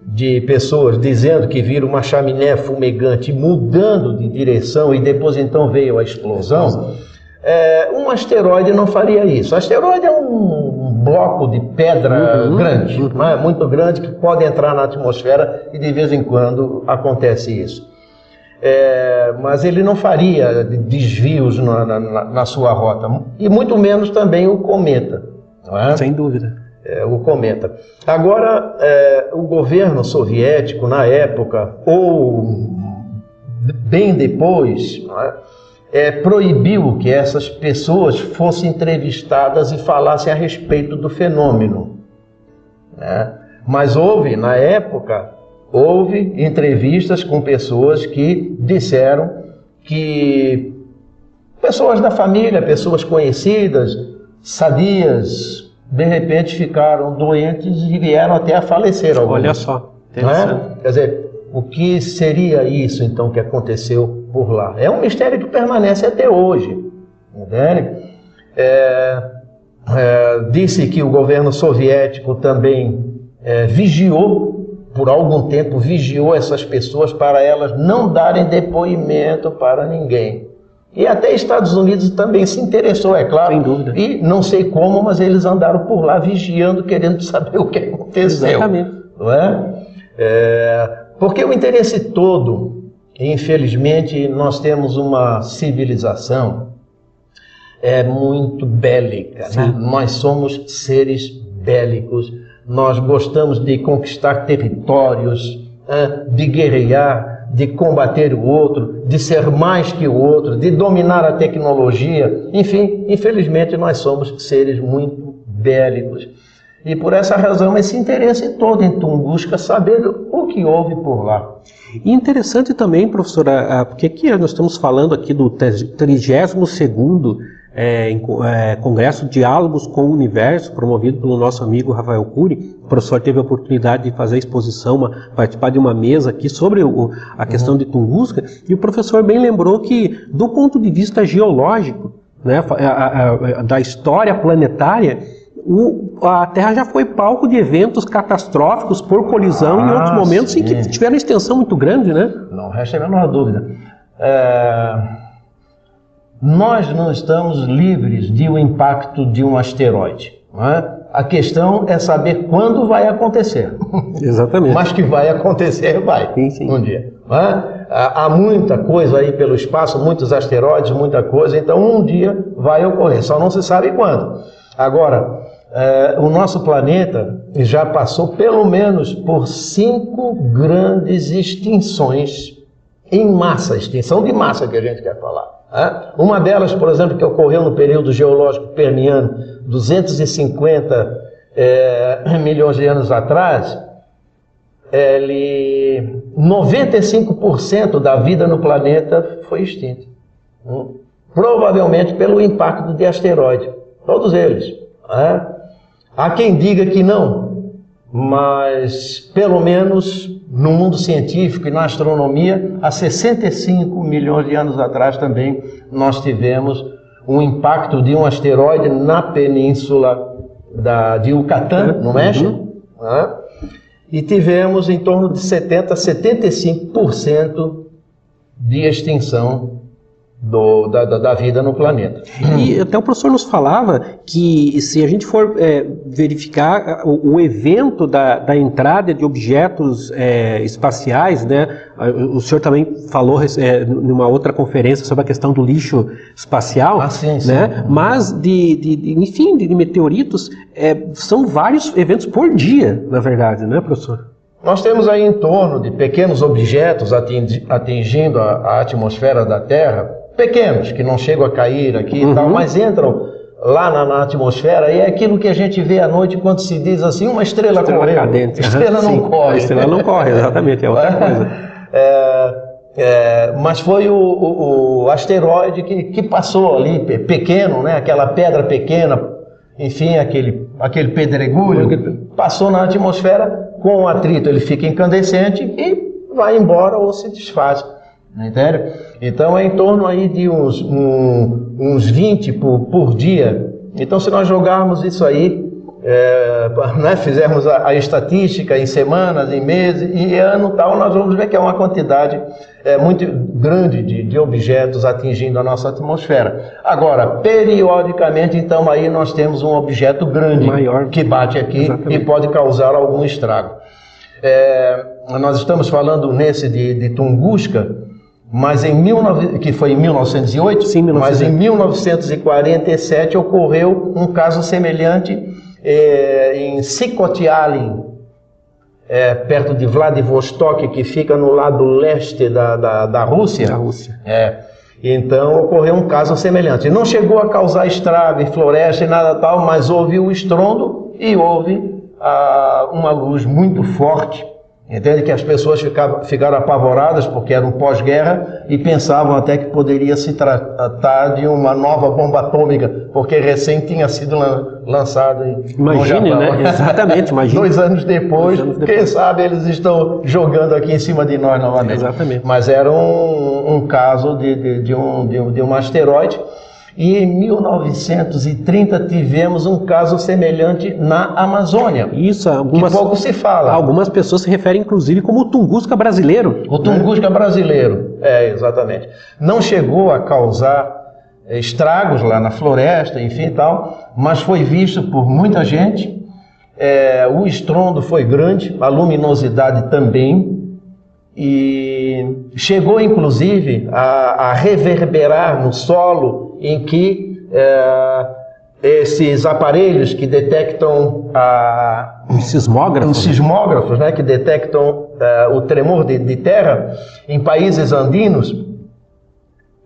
de 0.03 0.41
pessoas 0.41 0.99
dizendo 0.99 1.47
que 1.47 1.61
viram 1.61 1.87
uma 1.87 2.01
chaminé 2.01 2.57
fumegante 2.57 3.31
mudando 3.31 4.17
de 4.17 4.27
direção 4.27 4.93
e 4.93 4.99
depois 4.99 5.37
então 5.37 5.69
veio 5.69 5.97
a 5.99 6.03
explosão, 6.03 6.95
É, 7.43 7.89
um 7.95 8.07
asteroide 8.11 8.71
não 8.71 8.85
faria 8.85 9.25
isso. 9.25 9.55
asteroide 9.55 10.05
é 10.05 10.11
um 10.11 10.93
bloco 11.03 11.47
de 11.47 11.59
pedra 11.75 12.45
uhum, 12.45 12.55
grande, 12.55 13.01
uhum. 13.01 13.23
É? 13.23 13.35
muito 13.35 13.67
grande, 13.67 13.99
que 13.99 14.09
pode 14.09 14.43
entrar 14.43 14.75
na 14.75 14.83
atmosfera 14.83 15.63
e 15.73 15.79
de 15.79 15.91
vez 15.91 16.13
em 16.13 16.23
quando 16.23 16.83
acontece 16.85 17.51
isso. 17.59 17.89
É, 18.61 19.33
mas 19.41 19.63
ele 19.63 19.81
não 19.81 19.95
faria 19.95 20.63
desvios 20.63 21.57
na, 21.57 21.83
na, 21.83 22.25
na, 22.25 22.45
sua 22.45 22.71
rota, 22.71 23.09
e 23.39 23.49
muito 23.49 23.75
menos 23.75 24.11
também 24.11 24.47
o 24.47 24.59
cometa. 24.59 25.23
É? 25.67 25.97
Sem 25.97 26.13
dúvida. 26.13 26.61
É, 26.85 27.03
o 27.03 27.19
cometa. 27.19 27.75
Agora, 28.05 28.75
é, 28.79 29.29
o 29.33 29.43
governo 29.43 30.03
soviético, 30.03 30.87
na 30.87 31.05
época, 31.05 31.75
ou 31.85 32.69
bem 33.85 34.13
depois, 34.13 35.01
é? 35.91 36.07
é, 36.07 36.11
proibiu 36.11 36.97
que 36.97 37.11
essas 37.11 37.49
pessoas 37.49 38.19
fossem 38.19 38.69
entrevistadas 38.69 39.71
e 39.71 39.77
falassem 39.79 40.31
a 40.31 40.35
respeito 40.35 40.95
do 40.95 41.09
fenômeno. 41.09 41.99
Né? 42.95 43.33
Mas 43.67 43.95
houve, 43.95 44.35
na 44.35 44.55
época, 44.55 45.40
houve 45.71 46.33
entrevistas 46.37 47.23
com 47.23 47.41
pessoas 47.41 48.05
que 48.05 48.55
disseram 48.59 49.41
que 49.83 50.73
pessoas 51.61 51.99
da 52.01 52.11
família, 52.11 52.61
pessoas 52.61 53.03
conhecidas, 53.03 53.97
sadias, 54.41 55.71
de 55.91 56.03
repente 56.03 56.55
ficaram 56.55 57.15
doentes 57.15 57.83
e 57.89 57.97
vieram 57.97 58.35
até 58.35 58.55
a 58.55 58.61
falecer. 58.61 59.17
Alguns. 59.17 59.33
Olha 59.33 59.53
só, 59.53 59.93
é? 60.15 60.81
Quer 60.81 60.87
dizer, 60.87 61.31
o 61.53 61.61
que 61.61 61.99
seria 62.01 62.63
isso 62.63 63.03
então 63.03 63.29
que 63.31 63.39
aconteceu 63.39 64.25
por 64.31 64.51
lá? 64.51 64.75
É 64.77 64.89
um 64.89 65.01
mistério 65.01 65.39
que 65.39 65.45
permanece 65.45 66.05
até 66.05 66.29
hoje. 66.29 66.77
Entende? 67.35 68.11
É, 68.55 69.23
é, 69.95 70.39
disse 70.51 70.87
que 70.87 71.01
o 71.01 71.09
governo 71.09 71.51
soviético 71.51 72.35
também 72.35 73.21
é, 73.43 73.65
vigiou 73.65 74.60
por 74.93 75.09
algum 75.09 75.47
tempo 75.47 75.79
vigiou 75.79 76.35
essas 76.35 76.63
pessoas 76.63 77.13
para 77.13 77.41
elas 77.41 77.77
não 77.77 78.11
darem 78.11 78.45
depoimento 78.45 79.51
para 79.51 79.85
ninguém. 79.85 80.49
E 80.93 81.07
até 81.07 81.33
Estados 81.33 81.73
Unidos 81.73 82.09
também 82.09 82.45
se 82.45 82.59
interessou, 82.59 83.15
é 83.15 83.23
claro. 83.23 83.53
Sem 83.53 83.61
dúvida. 83.61 83.97
E 83.97 84.21
não 84.21 84.43
sei 84.43 84.65
como, 84.65 85.01
mas 85.01 85.21
eles 85.21 85.45
andaram 85.45 85.85
por 85.85 86.03
lá 86.03 86.19
vigiando, 86.19 86.83
querendo 86.83 87.23
saber 87.23 87.57
o 87.57 87.67
que 87.67 87.79
aconteceu. 87.79 88.49
Exatamente. 88.49 88.91
Não 89.17 89.31
é? 89.31 89.85
é 90.17 90.97
porque 91.17 91.45
o 91.45 91.53
interesse 91.53 92.11
todo, 92.11 92.91
infelizmente, 93.17 94.27
nós 94.27 94.59
temos 94.59 94.97
uma 94.97 95.41
civilização 95.43 96.71
é 97.81 98.03
muito 98.03 98.65
bélica. 98.65 99.49
Né? 99.55 99.73
Nós 99.77 100.11
somos 100.11 100.61
seres 100.67 101.29
bélicos 101.29 102.31
nós 102.71 102.97
gostamos 102.99 103.63
de 103.63 103.77
conquistar 103.79 104.45
territórios, 104.45 105.59
de 106.29 106.47
guerrear, 106.47 107.49
de 107.53 107.67
combater 107.67 108.33
o 108.33 108.41
outro, 108.41 109.03
de 109.05 109.19
ser 109.19 109.51
mais 109.51 109.91
que 109.91 110.07
o 110.07 110.13
outro, 110.13 110.55
de 110.55 110.71
dominar 110.71 111.25
a 111.25 111.33
tecnologia. 111.33 112.47
Enfim, 112.53 113.03
infelizmente 113.09 113.75
nós 113.75 113.97
somos 113.97 114.41
seres 114.47 114.79
muito 114.79 115.35
bélicos. 115.45 116.29
E 116.85 116.95
por 116.95 117.11
essa 117.11 117.35
razão, 117.35 117.77
esse 117.77 117.97
interesse 117.97 118.53
todo 118.57 118.81
em 118.83 118.97
busca 118.97 119.57
saber 119.57 120.01
o 120.31 120.47
que 120.47 120.63
houve 120.63 120.95
por 120.95 121.25
lá. 121.25 121.57
E 122.05 122.11
interessante 122.11 122.73
também, 122.73 123.07
professora, 123.07 123.85
porque 123.85 124.05
aqui 124.05 124.31
nós 124.31 124.51
estamos 124.51 124.77
falando 124.77 125.13
aqui 125.13 125.33
do 125.33 125.51
32º 125.51 127.37
é, 127.73 128.11
é, 128.11 128.75
Congresso 128.75 129.27
Diálogos 129.29 129.87
com 129.87 130.01
o 130.01 130.11
Universo, 130.11 130.73
promovido 130.73 131.21
pelo 131.21 131.37
nosso 131.37 131.63
amigo 131.63 131.91
Rafael 131.91 132.23
Cury. 132.25 132.75
O 132.83 132.87
professor 132.87 133.21
teve 133.21 133.39
a 133.39 133.41
oportunidade 133.41 134.03
de 134.03 134.11
fazer 134.11 134.35
a 134.35 134.39
exposição, 134.39 134.97
uma, 134.97 135.11
participar 135.35 135.69
de 135.69 135.79
uma 135.79 135.93
mesa 135.93 136.31
aqui 136.31 136.49
sobre 136.49 136.83
o, 136.83 137.11
a 137.37 137.45
questão 137.45 137.73
uhum. 137.73 137.77
de 137.77 137.85
Tunguska, 137.85 138.43
e 138.67 138.73
o 138.73 138.77
professor 138.77 139.23
bem 139.23 139.39
lembrou 139.39 139.79
que, 139.79 140.27
do 140.33 140.49
ponto 140.49 140.79
de 140.79 140.91
vista 140.91 141.25
geológico, 141.25 142.13
né, 142.43 142.63
a, 142.69 142.87
a, 142.87 143.29
a, 143.59 143.61
da 143.63 143.79
história 143.79 144.35
planetária, 144.35 145.19
o, 145.63 146.17
a 146.23 146.45
Terra 146.47 146.73
já 146.73 146.85
foi 146.85 147.05
palco 147.05 147.47
de 147.47 147.55
eventos 147.55 148.03
catastróficos 148.03 148.99
por 148.99 149.27
colisão 149.27 149.79
ah, 149.79 149.87
em 149.87 149.91
outros 149.91 150.15
momentos 150.15 150.51
sim. 150.53 150.59
em 150.59 150.63
que 150.63 150.89
tiveram 150.89 151.15
extensão 151.15 151.57
muito 151.57 151.75
grande, 151.77 152.11
né? 152.11 152.33
Não 152.51 152.69
resta 152.69 152.97
a 152.97 153.07
menor 153.07 153.27
dúvida. 153.27 153.69
É 154.19 155.30
nós 156.41 156.91
não 156.93 157.11
estamos 157.11 157.65
livres 157.65 158.31
de 158.31 158.49
um 158.49 158.57
impacto 158.57 159.25
de 159.25 159.43
um 159.43 159.57
asteroide. 159.57 160.41
É? 160.57 161.01
A 161.13 161.23
questão 161.23 161.85
é 161.87 161.99
saber 161.99 162.47
quando 162.49 162.87
vai 162.87 163.07
acontecer. 163.07 163.73
Exatamente. 164.21 164.73
Mas 164.73 164.91
que 164.91 165.03
vai 165.03 165.29
acontecer, 165.29 165.99
vai. 166.01 166.33
Sim, 166.33 166.49
sim. 166.49 166.71
Um 166.71 166.81
dia. 166.81 167.13
É? 167.29 167.81
Há 167.89 168.29
muita 168.29 168.77
coisa 168.77 169.19
aí 169.19 169.33
pelo 169.33 169.53
espaço, 169.53 169.99
muitos 169.99 170.33
asteroides, 170.33 170.91
muita 170.91 171.21
coisa, 171.21 171.57
então 171.57 171.97
um 171.97 172.05
dia 172.05 172.37
vai 172.55 172.85
ocorrer, 172.85 173.21
só 173.21 173.37
não 173.37 173.51
se 173.51 173.61
sabe 173.61 173.91
quando. 173.91 174.41
Agora, 174.77 175.41
é, 175.73 176.15
o 176.17 176.29
nosso 176.29 176.61
planeta 176.61 177.43
já 177.57 177.85
passou 177.85 178.29
pelo 178.29 178.65
menos 178.65 179.13
por 179.13 179.47
cinco 179.47 180.35
grandes 180.35 181.31
extinções 181.31 182.57
em 183.11 183.29
massa, 183.29 183.75
extinção 183.75 184.23
de 184.23 184.31
massa 184.31 184.67
que 184.67 184.77
a 184.77 184.81
gente 184.81 185.01
quer 185.01 185.19
falar. 185.19 185.50
Uma 186.17 186.39
delas, 186.39 186.73
por 186.73 186.89
exemplo, 186.89 187.17
que 187.17 187.23
ocorreu 187.23 187.63
no 187.63 187.73
período 187.73 188.11
geológico 188.11 188.67
permiano, 188.69 189.35
250 189.61 191.31
é, 191.55 192.37
milhões 192.43 192.75
de 192.75 192.85
anos 192.85 193.11
atrás, 193.11 193.77
ele, 194.91 196.21
95% 196.37 197.99
da 197.99 198.17
vida 198.17 198.45
no 198.47 198.59
planeta 198.59 199.39
foi 199.47 199.61
extinta. 199.61 200.05
Hum? 200.65 200.95
Provavelmente 201.33 202.13
pelo 202.15 202.41
impacto 202.41 202.93
de 202.93 203.05
asteroide. 203.05 203.69
Todos 204.05 204.33
eles. 204.33 204.77
Há 206.17 206.29
quem 206.31 206.57
diga 206.57 206.85
que 206.85 207.01
não, 207.01 207.71
mas 208.11 209.19
pelo 209.33 209.61
menos 209.61 210.40
no 210.51 210.71
mundo 210.73 210.97
científico 210.97 211.69
e 211.69 211.71
na 211.71 211.85
astronomia, 211.85 212.75
há 212.81 212.91
65 212.91 214.03
milhões 214.03 214.47
de 214.47 214.55
anos 214.55 214.77
atrás 214.77 215.15
também 215.15 215.63
nós 215.89 216.19
tivemos 216.19 216.83
um 217.25 217.41
impacto 217.41 218.01
de 218.01 218.13
um 218.13 218.25
asteroide 218.25 218.89
na 218.89 219.21
península 219.21 220.35
da, 220.75 221.17
de 221.17 221.29
Yucatán, 221.29 222.01
no 222.01 222.13
México, 222.13 222.49
uhum. 222.99 223.05
né? 223.05 223.33
e 224.11 224.21
tivemos 224.21 224.89
em 224.89 224.99
torno 224.99 225.31
de 225.31 225.39
70 225.39 225.93
a 225.93 225.97
75% 225.97 227.85
de 228.57 228.81
extinção 228.81 229.80
do, 230.41 230.87
da, 230.87 231.05
da, 231.05 231.33
vida 231.35 231.61
no 231.61 231.71
planeta. 231.71 232.23
E 232.57 232.79
até 232.79 232.97
o 232.97 233.01
professor 233.01 233.29
nos 233.29 233.43
falava 233.43 234.01
que 234.25 234.81
se 234.81 235.03
a 235.03 235.07
gente 235.07 235.23
for 235.23 235.55
é, 235.59 235.85
verificar 236.07 237.03
o, 237.05 237.33
o, 237.33 237.39
evento 237.39 238.07
da, 238.07 238.39
da, 238.39 238.55
entrada 238.57 239.13
de 239.13 239.23
objetos 239.23 240.11
é, 240.15 240.63
espaciais, 240.63 241.45
né, 241.45 241.67
o 242.33 242.41
senhor 242.41 242.59
também 242.59 242.87
falou 243.11 243.39
é, 243.43 243.85
numa 243.85 244.27
outra 244.27 244.51
conferência 244.51 245.05
sobre 245.05 245.21
a 245.21 245.25
questão 245.25 245.53
do 245.53 245.63
lixo 245.63 246.07
espacial, 246.35 246.99
ah, 246.99 247.09
sim, 247.11 247.39
sim. 247.39 247.51
né, 247.51 247.85
mas 247.87 248.31
de, 248.31 248.75
de, 248.77 248.95
de, 248.95 249.19
enfim, 249.19 249.55
de 249.57 249.67
meteoritos, 249.75 250.49
é, 250.75 250.97
são 251.13 251.45
vários 251.45 251.95
eventos 251.95 252.25
por 252.25 252.51
dia, 252.55 253.05
na 253.11 253.19
verdade, 253.19 253.63
né, 253.67 253.79
professor? 253.79 254.31
Nós 254.63 254.81
temos 254.81 255.07
aí 255.07 255.23
em 255.23 255.33
torno 255.33 255.79
de 255.79 255.91
pequenos 255.91 256.41
objetos 256.41 257.11
atingindo 257.13 258.39
a, 258.39 258.51
a 258.53 258.81
atmosfera 258.81 259.43
da 259.43 259.59
Terra, 259.59 260.20
pequenos, 260.41 260.91
que 260.91 261.03
não 261.03 261.17
chegam 261.19 261.45
a 261.45 261.51
cair 261.51 261.95
aqui 261.95 262.25
uhum. 262.25 262.31
e 262.31 262.35
tal, 262.35 262.45
uhum. 262.45 262.53
mas 262.53 262.75
entram 262.75 263.29
lá 263.63 263.91
na, 263.91 264.05
na, 264.05 264.23
atmosfera 264.23 264.91
e 264.91 264.99
é 264.99 265.05
aquilo 265.05 265.37
que 265.37 265.47
a 265.47 265.53
gente 265.53 265.79
vê 265.81 265.99
à 265.99 266.07
noite 266.07 266.35
quando 266.37 266.61
se 266.61 266.79
diz 266.79 267.03
assim, 267.03 267.27
uma 267.27 267.43
estrela, 267.43 267.81
estrela 267.81 267.99
correu. 267.99 268.15
Cadente. 268.15 268.59
Estrela 268.59 269.01
não 269.03 269.19
corre. 269.19 269.53
A 269.53 269.57
estrela 269.57 269.85
não 269.85 269.99
corre, 270.01 270.31
exatamente, 270.31 270.85
é 270.85 270.89
outra 270.89 271.11
coisa. 271.13 271.71
É, 271.93 272.55
é, 272.95 273.53
mas 273.59 273.81
foi 273.81 274.07
o, 274.07 274.15
o, 274.15 275.03
o 275.03 275.09
asteroide 275.09 275.83
que, 275.83 276.03
que, 276.03 276.23
passou 276.23 276.77
ali, 276.77 276.99
pequeno, 277.27 277.83
né? 277.83 277.97
aquela 277.97 278.27
pedra 278.27 278.63
pequena, 278.63 279.21
enfim, 279.77 280.15
aquele, 280.15 280.69
aquele 280.79 281.09
pedregulho, 281.09 282.29
passou 282.37 282.71
na 282.71 282.83
atmosfera 282.83 283.73
com 283.81 284.03
o 284.03 284.07
atrito, 284.07 284.47
ele 284.47 284.61
fica 284.61 284.87
incandescente 284.87 285.61
e 285.61 286.33
vai 286.33 286.55
embora 286.55 286.97
ou 286.97 287.11
se 287.11 287.29
desfaz. 287.29 287.83
Entende? 288.37 288.93
Então 289.21 289.57
é 289.57 289.65
em 289.65 289.71
torno 289.71 290.05
aí 290.05 290.27
de 290.27 290.47
uns, 290.47 290.81
um, 290.81 291.75
uns 291.79 292.09
20 292.09 292.53
por, 292.53 292.79
por 292.85 293.15
dia. 293.15 293.73
Então 293.95 294.19
se 294.19 294.29
nós 294.29 294.47
jogarmos 294.47 295.03
isso 295.03 295.25
aí 295.25 295.69
é, 296.03 296.69
né, 296.97 297.15
fizermos 297.15 297.67
a, 297.67 297.87
a, 297.87 297.95
estatística 297.95 298.77
em 298.77 298.85
semanas, 298.85 299.51
em 299.51 299.61
meses, 299.61 300.09
e 300.13 300.37
ano 300.37 300.71
tal, 300.71 300.97
nós 300.97 301.13
vamos 301.13 301.35
ver 301.35 301.47
que 301.47 301.55
é 301.55 301.59
uma 301.59 301.73
quantidade 301.73 302.41
é, 302.83 302.97
muito 302.97 303.25
grande 303.25 304.01
de, 304.01 304.23
de 304.23 304.39
objetos 304.39 305.05
atingindo 305.05 305.59
a 305.59 305.63
nossa 305.63 305.89
atmosfera. 305.89 306.79
Agora, 306.83 307.27
periodicamente, 307.27 308.57
então, 308.57 308.89
aí 308.89 309.09
nós 309.09 309.33
temos 309.33 309.61
um 309.61 309.69
objeto 309.75 310.25
grande 310.25 310.65
Maior. 310.65 311.09
que 311.09 311.23
bate 311.23 311.57
aqui 311.57 311.83
Exatamente. 311.83 312.15
e 312.15 312.25
pode 312.25 312.47
causar 312.49 312.95
algum 312.95 313.23
estrago. 313.23 313.75
É, 314.41 315.05
nós 315.39 315.57
estamos 315.57 315.87
falando 315.87 316.33
nesse 316.33 316.67
de, 316.67 316.95
de 316.95 317.09
Tunguska, 317.09 317.95
mas 318.51 318.83
em 318.83 319.01
19, 319.01 319.59
que 319.59 319.71
foi 319.71 319.93
em 319.93 319.95
1908, 319.95 320.83
Sim, 320.83 321.03
1908, 321.03 321.19
mas 321.19 321.41
em 321.41 321.57
1947 321.57 323.37
ocorreu 323.37 324.11
um 324.13 324.27
caso 324.27 324.61
semelhante 324.61 325.41
é, 325.81 326.57
em 326.57 326.83
Sikotialin, 326.83 328.03
é, 329.07 329.33
perto 329.35 329.73
de 329.73 329.85
Vladivostok, 329.85 330.89
que 330.89 331.05
fica 331.05 331.37
no 331.37 331.53
lado 331.53 331.85
leste 331.85 332.49
da, 332.49 332.75
da, 332.75 333.05
da 333.05 333.23
Rússia. 333.23 333.67
Da 333.67 333.75
Rússia. 333.75 334.19
É. 334.25 334.57
Então 335.01 335.63
ocorreu 335.63 335.95
um 335.95 336.07
caso 336.07 336.35
semelhante. 336.35 336.89
Não 336.89 337.05
chegou 337.05 337.39
a 337.39 337.49
causar 337.49 337.87
estrago 337.87 338.41
em 338.41 338.47
floresta 338.47 339.05
e 339.05 339.07
nada 339.07 339.35
tal, 339.35 339.65
mas 339.65 339.89
houve 339.89 340.19
o 340.19 340.29
estrondo 340.29 341.15
e 341.17 341.37
houve 341.37 342.03
ah, 342.19 342.89
uma 342.91 343.11
luz 343.11 343.45
muito 343.45 343.81
forte 343.83 344.45
Entende 344.91 345.21
que 345.21 345.31
as 345.31 345.41
pessoas 345.41 345.81
ficavam, 345.81 346.21
ficaram 346.25 346.57
apavoradas 346.57 347.25
porque 347.25 347.53
era 347.53 347.65
um 347.65 347.71
pós-guerra 347.71 348.65
e 348.67 348.77
pensavam 348.77 349.37
até 349.37 349.57
que 349.57 349.67
poderia 349.67 350.17
se 350.17 350.33
tratar 350.33 351.29
de 351.29 351.47
uma 351.47 351.73
nova 351.73 352.11
bomba 352.11 352.41
atômica, 352.41 352.89
porque 353.13 353.39
recém 353.39 353.79
tinha 353.79 354.09
sido 354.09 354.35
lançado 354.85 355.45
em 355.45 355.63
Imagine, 355.79 356.35
né? 356.35 356.63
Exatamente, 356.67 357.31
imagine. 357.31 357.57
Dois 357.57 357.77
anos 357.77 358.03
depois, 358.03 358.57
Dois 358.57 358.59
anos 358.59 358.77
depois, 358.79 358.97
quem 358.97 359.05
sabe 359.07 359.43
eles 359.43 359.65
estão 359.65 360.19
jogando 360.25 360.75
aqui 360.75 360.91
em 360.91 360.99
cima 360.99 361.25
de 361.25 361.37
nós 361.37 361.61
novamente. 361.61 361.93
Exatamente. 361.93 362.45
Mas 362.45 362.67
era 362.67 362.91
um, 362.91 363.75
um 363.75 363.87
caso 363.87 364.37
de, 364.37 364.55
de, 364.55 364.83
de, 364.83 364.93
um, 364.93 365.25
de, 365.25 365.51
de 365.51 365.61
um 365.61 365.73
asteroide 365.73 366.37
e 366.97 367.17
em 367.17 367.25
1930 367.25 369.07
tivemos 369.07 369.65
um 369.65 369.85
caso 369.85 370.19
semelhante 370.19 370.93
na 370.93 371.33
Amazônia. 371.35 372.09
Isso, 372.13 372.49
algumas, 372.49 372.91
que 372.91 372.97
pouco 372.97 373.15
se 373.15 373.31
fala. 373.31 373.71
Algumas 373.71 374.09
pessoas 374.09 374.41
se 374.41 374.49
referem 374.49 374.81
inclusive 374.81 375.21
como 375.21 375.41
o 375.41 375.45
Tunguska 375.45 375.95
brasileiro. 375.95 376.63
O 376.67 376.77
Tunguska 376.79 377.29
né? 377.29 377.33
brasileiro, 377.33 378.17
é, 378.21 378.49
exatamente. 378.49 379.07
Não 379.39 379.61
chegou 379.61 380.11
a 380.11 380.19
causar 380.19 381.01
eh, 381.47 381.59
estragos 381.59 382.21
lá 382.21 382.39
na 382.39 382.51
floresta, 382.51 383.21
enfim 383.21 383.45
e 383.45 383.51
tal, 383.51 384.11
mas 384.15 384.41
foi 384.41 384.63
visto 384.63 385.03
por 385.03 385.29
muita 385.29 385.63
gente. 385.63 386.19
É, 386.77 387.27
o 387.27 387.45
estrondo 387.45 388.01
foi 388.01 388.23
grande, 388.23 388.75
a 388.81 388.87
luminosidade 388.87 389.89
também, 389.91 390.60
e 391.35 392.49
chegou 392.55 392.99
inclusive 392.99 393.87
a, 393.91 394.49
a 394.49 394.53
reverberar 394.53 395.63
no 395.63 395.71
solo 395.71 396.57
em 396.59 396.83
que 396.83 397.47
é, 397.51 398.27
esses 398.83 399.45
aparelhos 399.45 400.13
que 400.13 400.25
detectam 400.25 401.29
a, 401.33 402.23
os 402.29 402.45
sismógrafos, 402.45 403.17
os 403.17 403.23
sismógrafos 403.23 403.99
né, 403.99 404.11
que 404.11 404.23
detectam 404.23 405.07
é, 405.19 405.47
o 405.47 405.61
tremor 405.61 406.03
de, 406.03 406.17
de, 406.17 406.35
terra 406.37 406.95
em 407.27 407.39
países 407.39 407.91
andinos, 407.91 408.53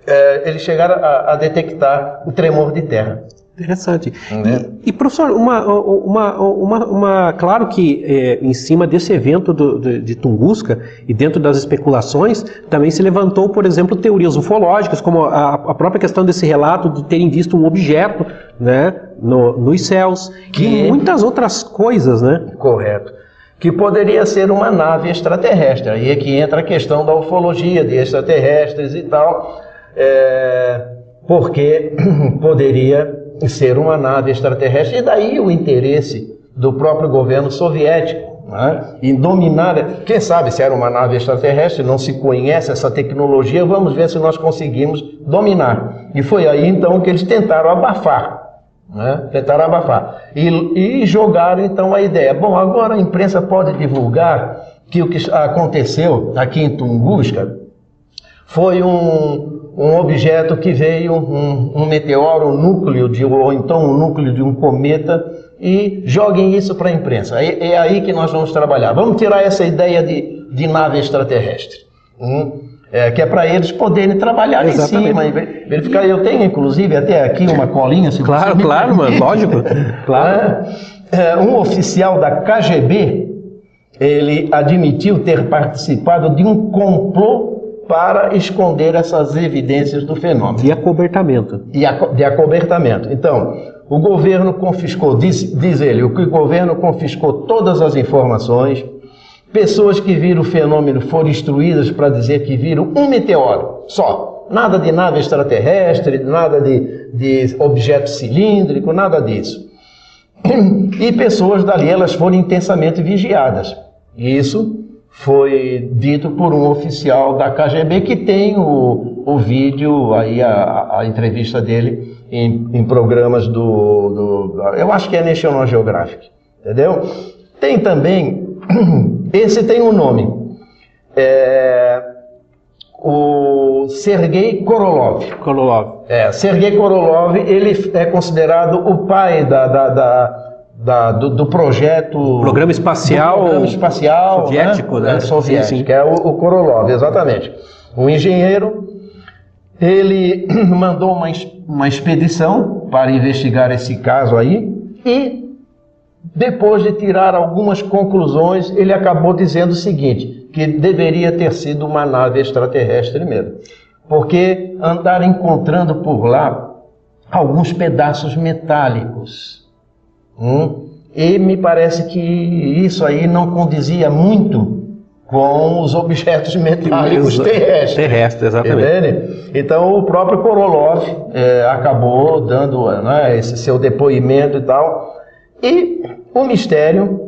é, 0.08 0.50
eles 0.50 0.62
chegaram 0.62 1.04
a, 1.04 1.34
a 1.34 1.36
detectar 1.36 2.24
o 2.26 2.32
tremor 2.32 2.72
de 2.72 2.84
terra. 2.84 3.24
Interessante. 3.58 4.12
Né? 4.32 4.66
E, 4.84 4.90
e, 4.90 4.92
professor, 4.92 5.32
uma, 5.32 5.66
uma, 5.66 6.42
uma, 6.42 6.86
uma, 6.86 7.34
claro 7.34 7.68
que 7.68 8.04
é, 8.04 8.40
em 8.42 8.54
cima 8.54 8.86
desse 8.86 9.14
evento 9.14 9.54
do, 9.54 9.80
de, 9.80 10.00
de 10.02 10.16
Tunguska 10.16 10.82
e 11.08 11.14
dentro 11.14 11.42
das 11.42 11.56
especulações, 11.58 12.44
também 12.70 12.92
se 12.92 13.02
levantou, 13.02 13.48
por 13.48 13.66
exemplo, 13.66 13.96
teorias 13.96 14.36
ufológicas, 14.36 15.00
como 15.00 15.24
a, 15.24 15.54
a 15.54 15.74
própria 15.74 16.02
questão 16.02 16.26
desse 16.26 16.46
relato 16.46 16.90
de 16.90 17.06
terem 17.06 17.30
visto 17.30 17.56
um 17.56 17.66
objeto 17.66 18.26
né, 18.60 18.94
no, 19.22 19.58
nos 19.58 19.88
céus 19.88 20.30
que... 20.52 20.66
e 20.66 20.90
muitas 20.90 21.24
outras 21.24 21.64
coisas, 21.64 22.22
né? 22.22 22.48
Correto. 22.58 23.14
Que 23.58 23.72
poderia 23.72 24.26
ser 24.26 24.52
uma 24.52 24.70
nave 24.70 25.10
extraterrestre. 25.10 25.90
Aí 25.90 26.10
é 26.12 26.16
que 26.18 26.36
entra 26.36 26.60
a 26.60 26.64
questão 26.64 27.06
da 27.06 27.16
ufologia, 27.16 27.86
de 27.86 27.96
extraterrestres 27.96 28.94
e 28.94 29.04
tal, 29.04 29.62
é, 29.96 30.88
porque 31.26 31.96
poderia 32.42 33.25
ser 33.48 33.78
uma 33.78 33.98
nave 33.98 34.32
extraterrestre, 34.32 34.98
e 34.98 35.02
daí 35.02 35.40
o 35.40 35.52
interesse 35.52 36.36
do 36.56 36.74
próprio 36.74 37.10
governo 37.10 37.52
soviético 37.52 38.36
né, 38.48 38.96
em 39.02 39.16
dominar. 39.16 39.76
Quem 40.06 40.20
sabe 40.20 40.52
se 40.52 40.62
era 40.62 40.74
uma 40.74 40.90
nave 40.90 41.18
extraterrestre, 41.18 41.84
não 41.84 41.98
se 41.98 42.14
conhece 42.20 42.72
essa 42.72 42.90
tecnologia, 42.90 43.66
vamos 43.66 43.94
ver 43.94 44.10
se 44.10 44.18
nós 44.18 44.38
conseguimos 44.38 45.02
dominar. 45.22 46.10
E 46.14 46.22
foi 46.22 46.48
aí 46.48 46.68
então 46.68 47.02
que 47.02 47.10
eles 47.10 47.24
tentaram 47.24 47.70
abafar. 47.70 48.44
Né, 48.94 49.30
tentaram 49.32 49.66
abafar. 49.66 50.22
E, 50.36 50.48
e 51.02 51.06
jogaram 51.06 51.66
então 51.66 51.94
a 51.94 52.02
ideia: 52.02 52.34
bom, 52.34 52.56
agora 52.56 52.94
a 52.94 53.00
imprensa 53.00 53.42
pode 53.42 53.78
divulgar 53.78 54.62
que 54.90 55.02
o 55.02 55.10
que 55.10 55.30
aconteceu 55.32 56.34
aqui 56.36 56.62
em 56.64 56.78
Tunguska 56.78 57.58
foi 58.46 58.84
um, 58.84 59.55
um 59.78 59.98
objeto 59.98 60.56
que 60.58 60.72
veio, 60.72 61.14
um, 61.14 61.72
um 61.76 61.86
meteoro, 61.86 62.48
um 62.48 62.58
núcleo 62.58 63.10
de, 63.10 63.26
ou 63.26 63.52
então 63.52 63.84
um 63.84 63.98
núcleo 63.98 64.34
de 64.34 64.42
um 64.42 64.54
cometa, 64.54 65.24
e 65.60 66.04
joguem 66.06 66.56
isso 66.56 66.76
para 66.76 66.90
a 66.90 66.92
imprensa. 66.92 67.42
É, 67.42 67.72
é, 67.72 67.78
aí 67.78 68.02
que 68.02 68.14
nós 68.14 68.32
vamos 68.32 68.52
trabalhar. 68.52 68.94
Vamos 68.94 69.18
tirar 69.18 69.44
essa 69.44 69.66
ideia 69.66 70.04
de, 70.04 70.46
de 70.52 70.68
nave 70.68 71.00
extraterrestre. 71.00 71.80
Hum? 72.20 72.62
É, 72.92 73.12
que 73.12 73.22
é 73.22 73.26
para 73.26 73.46
eles 73.46 73.72
poderem 73.72 74.18
trabalhar 74.18 74.66
Exatamente. 74.66 75.04
em 75.04 75.08
cima 75.08 75.26
e 75.26 75.32
verificar. 75.68 76.08
Eu 76.08 76.24
tenho, 76.24 76.44
inclusive, 76.44 76.96
até 76.96 77.24
aqui 77.24 77.46
uma 77.48 77.68
colinha. 77.68 78.12
Se 78.12 78.24
claro, 78.24 78.58
claro, 78.58 78.96
mano, 78.96 79.20
lógico. 79.20 79.64
claro. 80.06 80.66
É, 81.12 81.32
é, 81.32 81.38
um 81.38 81.58
oficial 81.58 82.20
da 82.20 82.32
KGB, 82.32 83.28
ele 84.00 84.48
admitiu 84.52 85.20
ter 85.24 85.48
participado 85.48 86.36
de 86.36 86.44
um 86.44 86.70
complô 86.72 87.55
para 87.88 88.36
esconder 88.36 88.96
essas 88.96 89.36
evidências 89.36 90.04
do 90.04 90.16
fenômeno. 90.16 90.58
De 90.58 90.72
acobertamento. 90.72 91.58
De 91.70 92.24
acobertamento. 92.24 93.12
Então, 93.12 93.54
o 93.90 94.00
governo 94.00 94.54
confiscou, 94.54 95.16
diz, 95.16 95.54
diz 95.58 95.82
ele, 95.82 96.04
o 96.04 96.14
que 96.14 96.24
o 96.24 96.30
governo 96.30 96.76
confiscou 96.76 97.44
todas 97.44 97.82
as 97.82 97.96
informações, 97.96 98.84
pessoas 99.54 100.00
que 100.00 100.16
viram 100.16 100.42
o 100.42 100.46
fenômeno 100.46 101.02
foram 101.02 101.30
instruídas 101.30 101.92
para 101.92 102.10
dizer 102.10 102.46
que 102.46 102.58
viram 102.58 102.92
um 102.96 103.08
meteoro 103.08 103.84
só. 103.88 104.48
Nada 104.50 104.78
de 104.78 104.92
nave 104.92 105.20
extraterrestre, 105.20 106.20
nada 106.20 106.62
de, 106.62 107.10
de 107.14 107.56
objeto 107.60 108.10
cilíndrico, 108.10 108.94
nada 108.94 109.20
disso. 109.20 109.66
E 111.00 111.12
pessoas 111.12 111.64
dali, 111.64 111.90
elas 111.90 112.14
foram 112.14 112.36
intensamente 112.36 113.02
vigiadas. 113.02 113.76
Isso 114.16 114.85
foi 115.16 115.90
dito 115.94 116.30
por 116.32 116.54
um 116.54 116.70
oficial 116.70 117.38
da 117.38 117.50
KGB 117.50 118.02
que 118.02 118.16
tem 118.18 118.58
o, 118.58 119.24
o 119.26 119.38
vídeo, 119.38 120.14
aí 120.14 120.42
a, 120.42 121.00
a 121.00 121.06
entrevista 121.06 121.62
dele 121.62 122.18
em, 122.32 122.70
em 122.74 122.84
programas 122.84 123.48
do, 123.48 124.54
do, 124.54 124.62
Eu 124.78 124.92
acho 124.92 125.10
que 125.10 125.16
é 125.16 125.24
National 125.24 125.66
Geographic, 125.66 126.30
entendeu? 126.60 127.10
Tem 127.60 127.80
também. 127.80 128.58
Esse 129.32 129.64
tem 129.64 129.82
um 129.82 129.94
nome. 129.94 130.58
É, 131.16 132.04
o 133.00 133.88
Sergei 133.88 134.64
Korolov. 134.64 135.24
Korolov. 135.38 136.04
É, 136.10 136.32
Sergei 136.34 136.76
Korolov, 136.76 137.38
ele 137.38 137.90
é 137.94 138.06
considerado 138.06 138.86
o 138.86 139.06
pai 139.06 139.46
da, 139.46 139.68
da, 139.68 139.90
da 139.90 140.55
da, 140.86 141.12
do, 141.12 141.32
do, 141.32 141.48
projeto. 141.48 142.40
Programa 142.42 142.72
espacial. 142.72 143.40
Programa 143.40 143.66
espacial. 143.66 144.46
Soviético, 144.46 145.00
né? 145.00 145.14
né? 145.14 145.20
Soviético, 145.20 145.68
sim, 145.70 145.78
sim. 145.80 145.84
que 145.84 145.92
é 145.92 146.04
o, 146.04 146.14
o 146.14 146.34
Korolov, 146.38 146.92
exatamente. 146.92 147.52
Um 147.98 148.08
engenheiro, 148.08 148.88
ele 149.82 150.48
mandou 150.70 151.12
uma, 151.12 151.28
uma 151.68 151.88
expedição 151.88 152.88
para 152.92 153.12
investigar 153.12 153.72
esse 153.72 153.98
caso 153.98 154.38
aí 154.38 154.72
e, 155.04 155.58
depois 156.36 156.84
de 156.84 156.92
tirar 156.92 157.34
algumas 157.34 157.82
conclusões, 157.82 158.70
ele 158.78 158.94
acabou 158.94 159.34
dizendo 159.34 159.72
o 159.72 159.76
seguinte: 159.76 160.48
que 160.54 160.68
deveria 160.68 161.32
ter 161.32 161.52
sido 161.52 161.84
uma 161.84 162.06
nave 162.06 162.40
extraterrestre 162.40 163.26
mesmo. 163.26 163.56
Porque 164.08 164.78
andar 164.80 165.24
encontrando 165.24 165.96
por 165.96 166.26
lá 166.26 166.76
alguns 167.32 167.74
pedaços 167.74 168.36
metálicos 168.36 169.65
Hum? 170.40 170.86
E 171.16 171.40
me 171.40 171.56
parece 171.56 172.08
que 172.08 172.20
isso 172.20 173.06
aí 173.06 173.26
não 173.26 173.52
condizia 173.52 174.10
muito 174.10 174.84
com 175.26 175.82
os 175.82 175.96
objetos 175.96 176.56
metálicos 176.58 177.40
terrestres. 177.40 177.96
Terrestres, 177.96 178.44
exatamente. 178.44 178.88
Entende? 178.88 179.52
Então 179.54 179.98
o 179.98 180.04
próprio 180.04 180.40
Korolov 180.40 181.04
é, 181.34 181.66
acabou 181.70 182.42
dando 182.42 182.92
né, 183.02 183.38
esse 183.38 183.58
seu 183.58 183.80
depoimento 183.80 184.58
e 184.58 184.62
tal. 184.62 185.16
E 185.64 186.04
o 186.34 186.44
mistério 186.44 187.26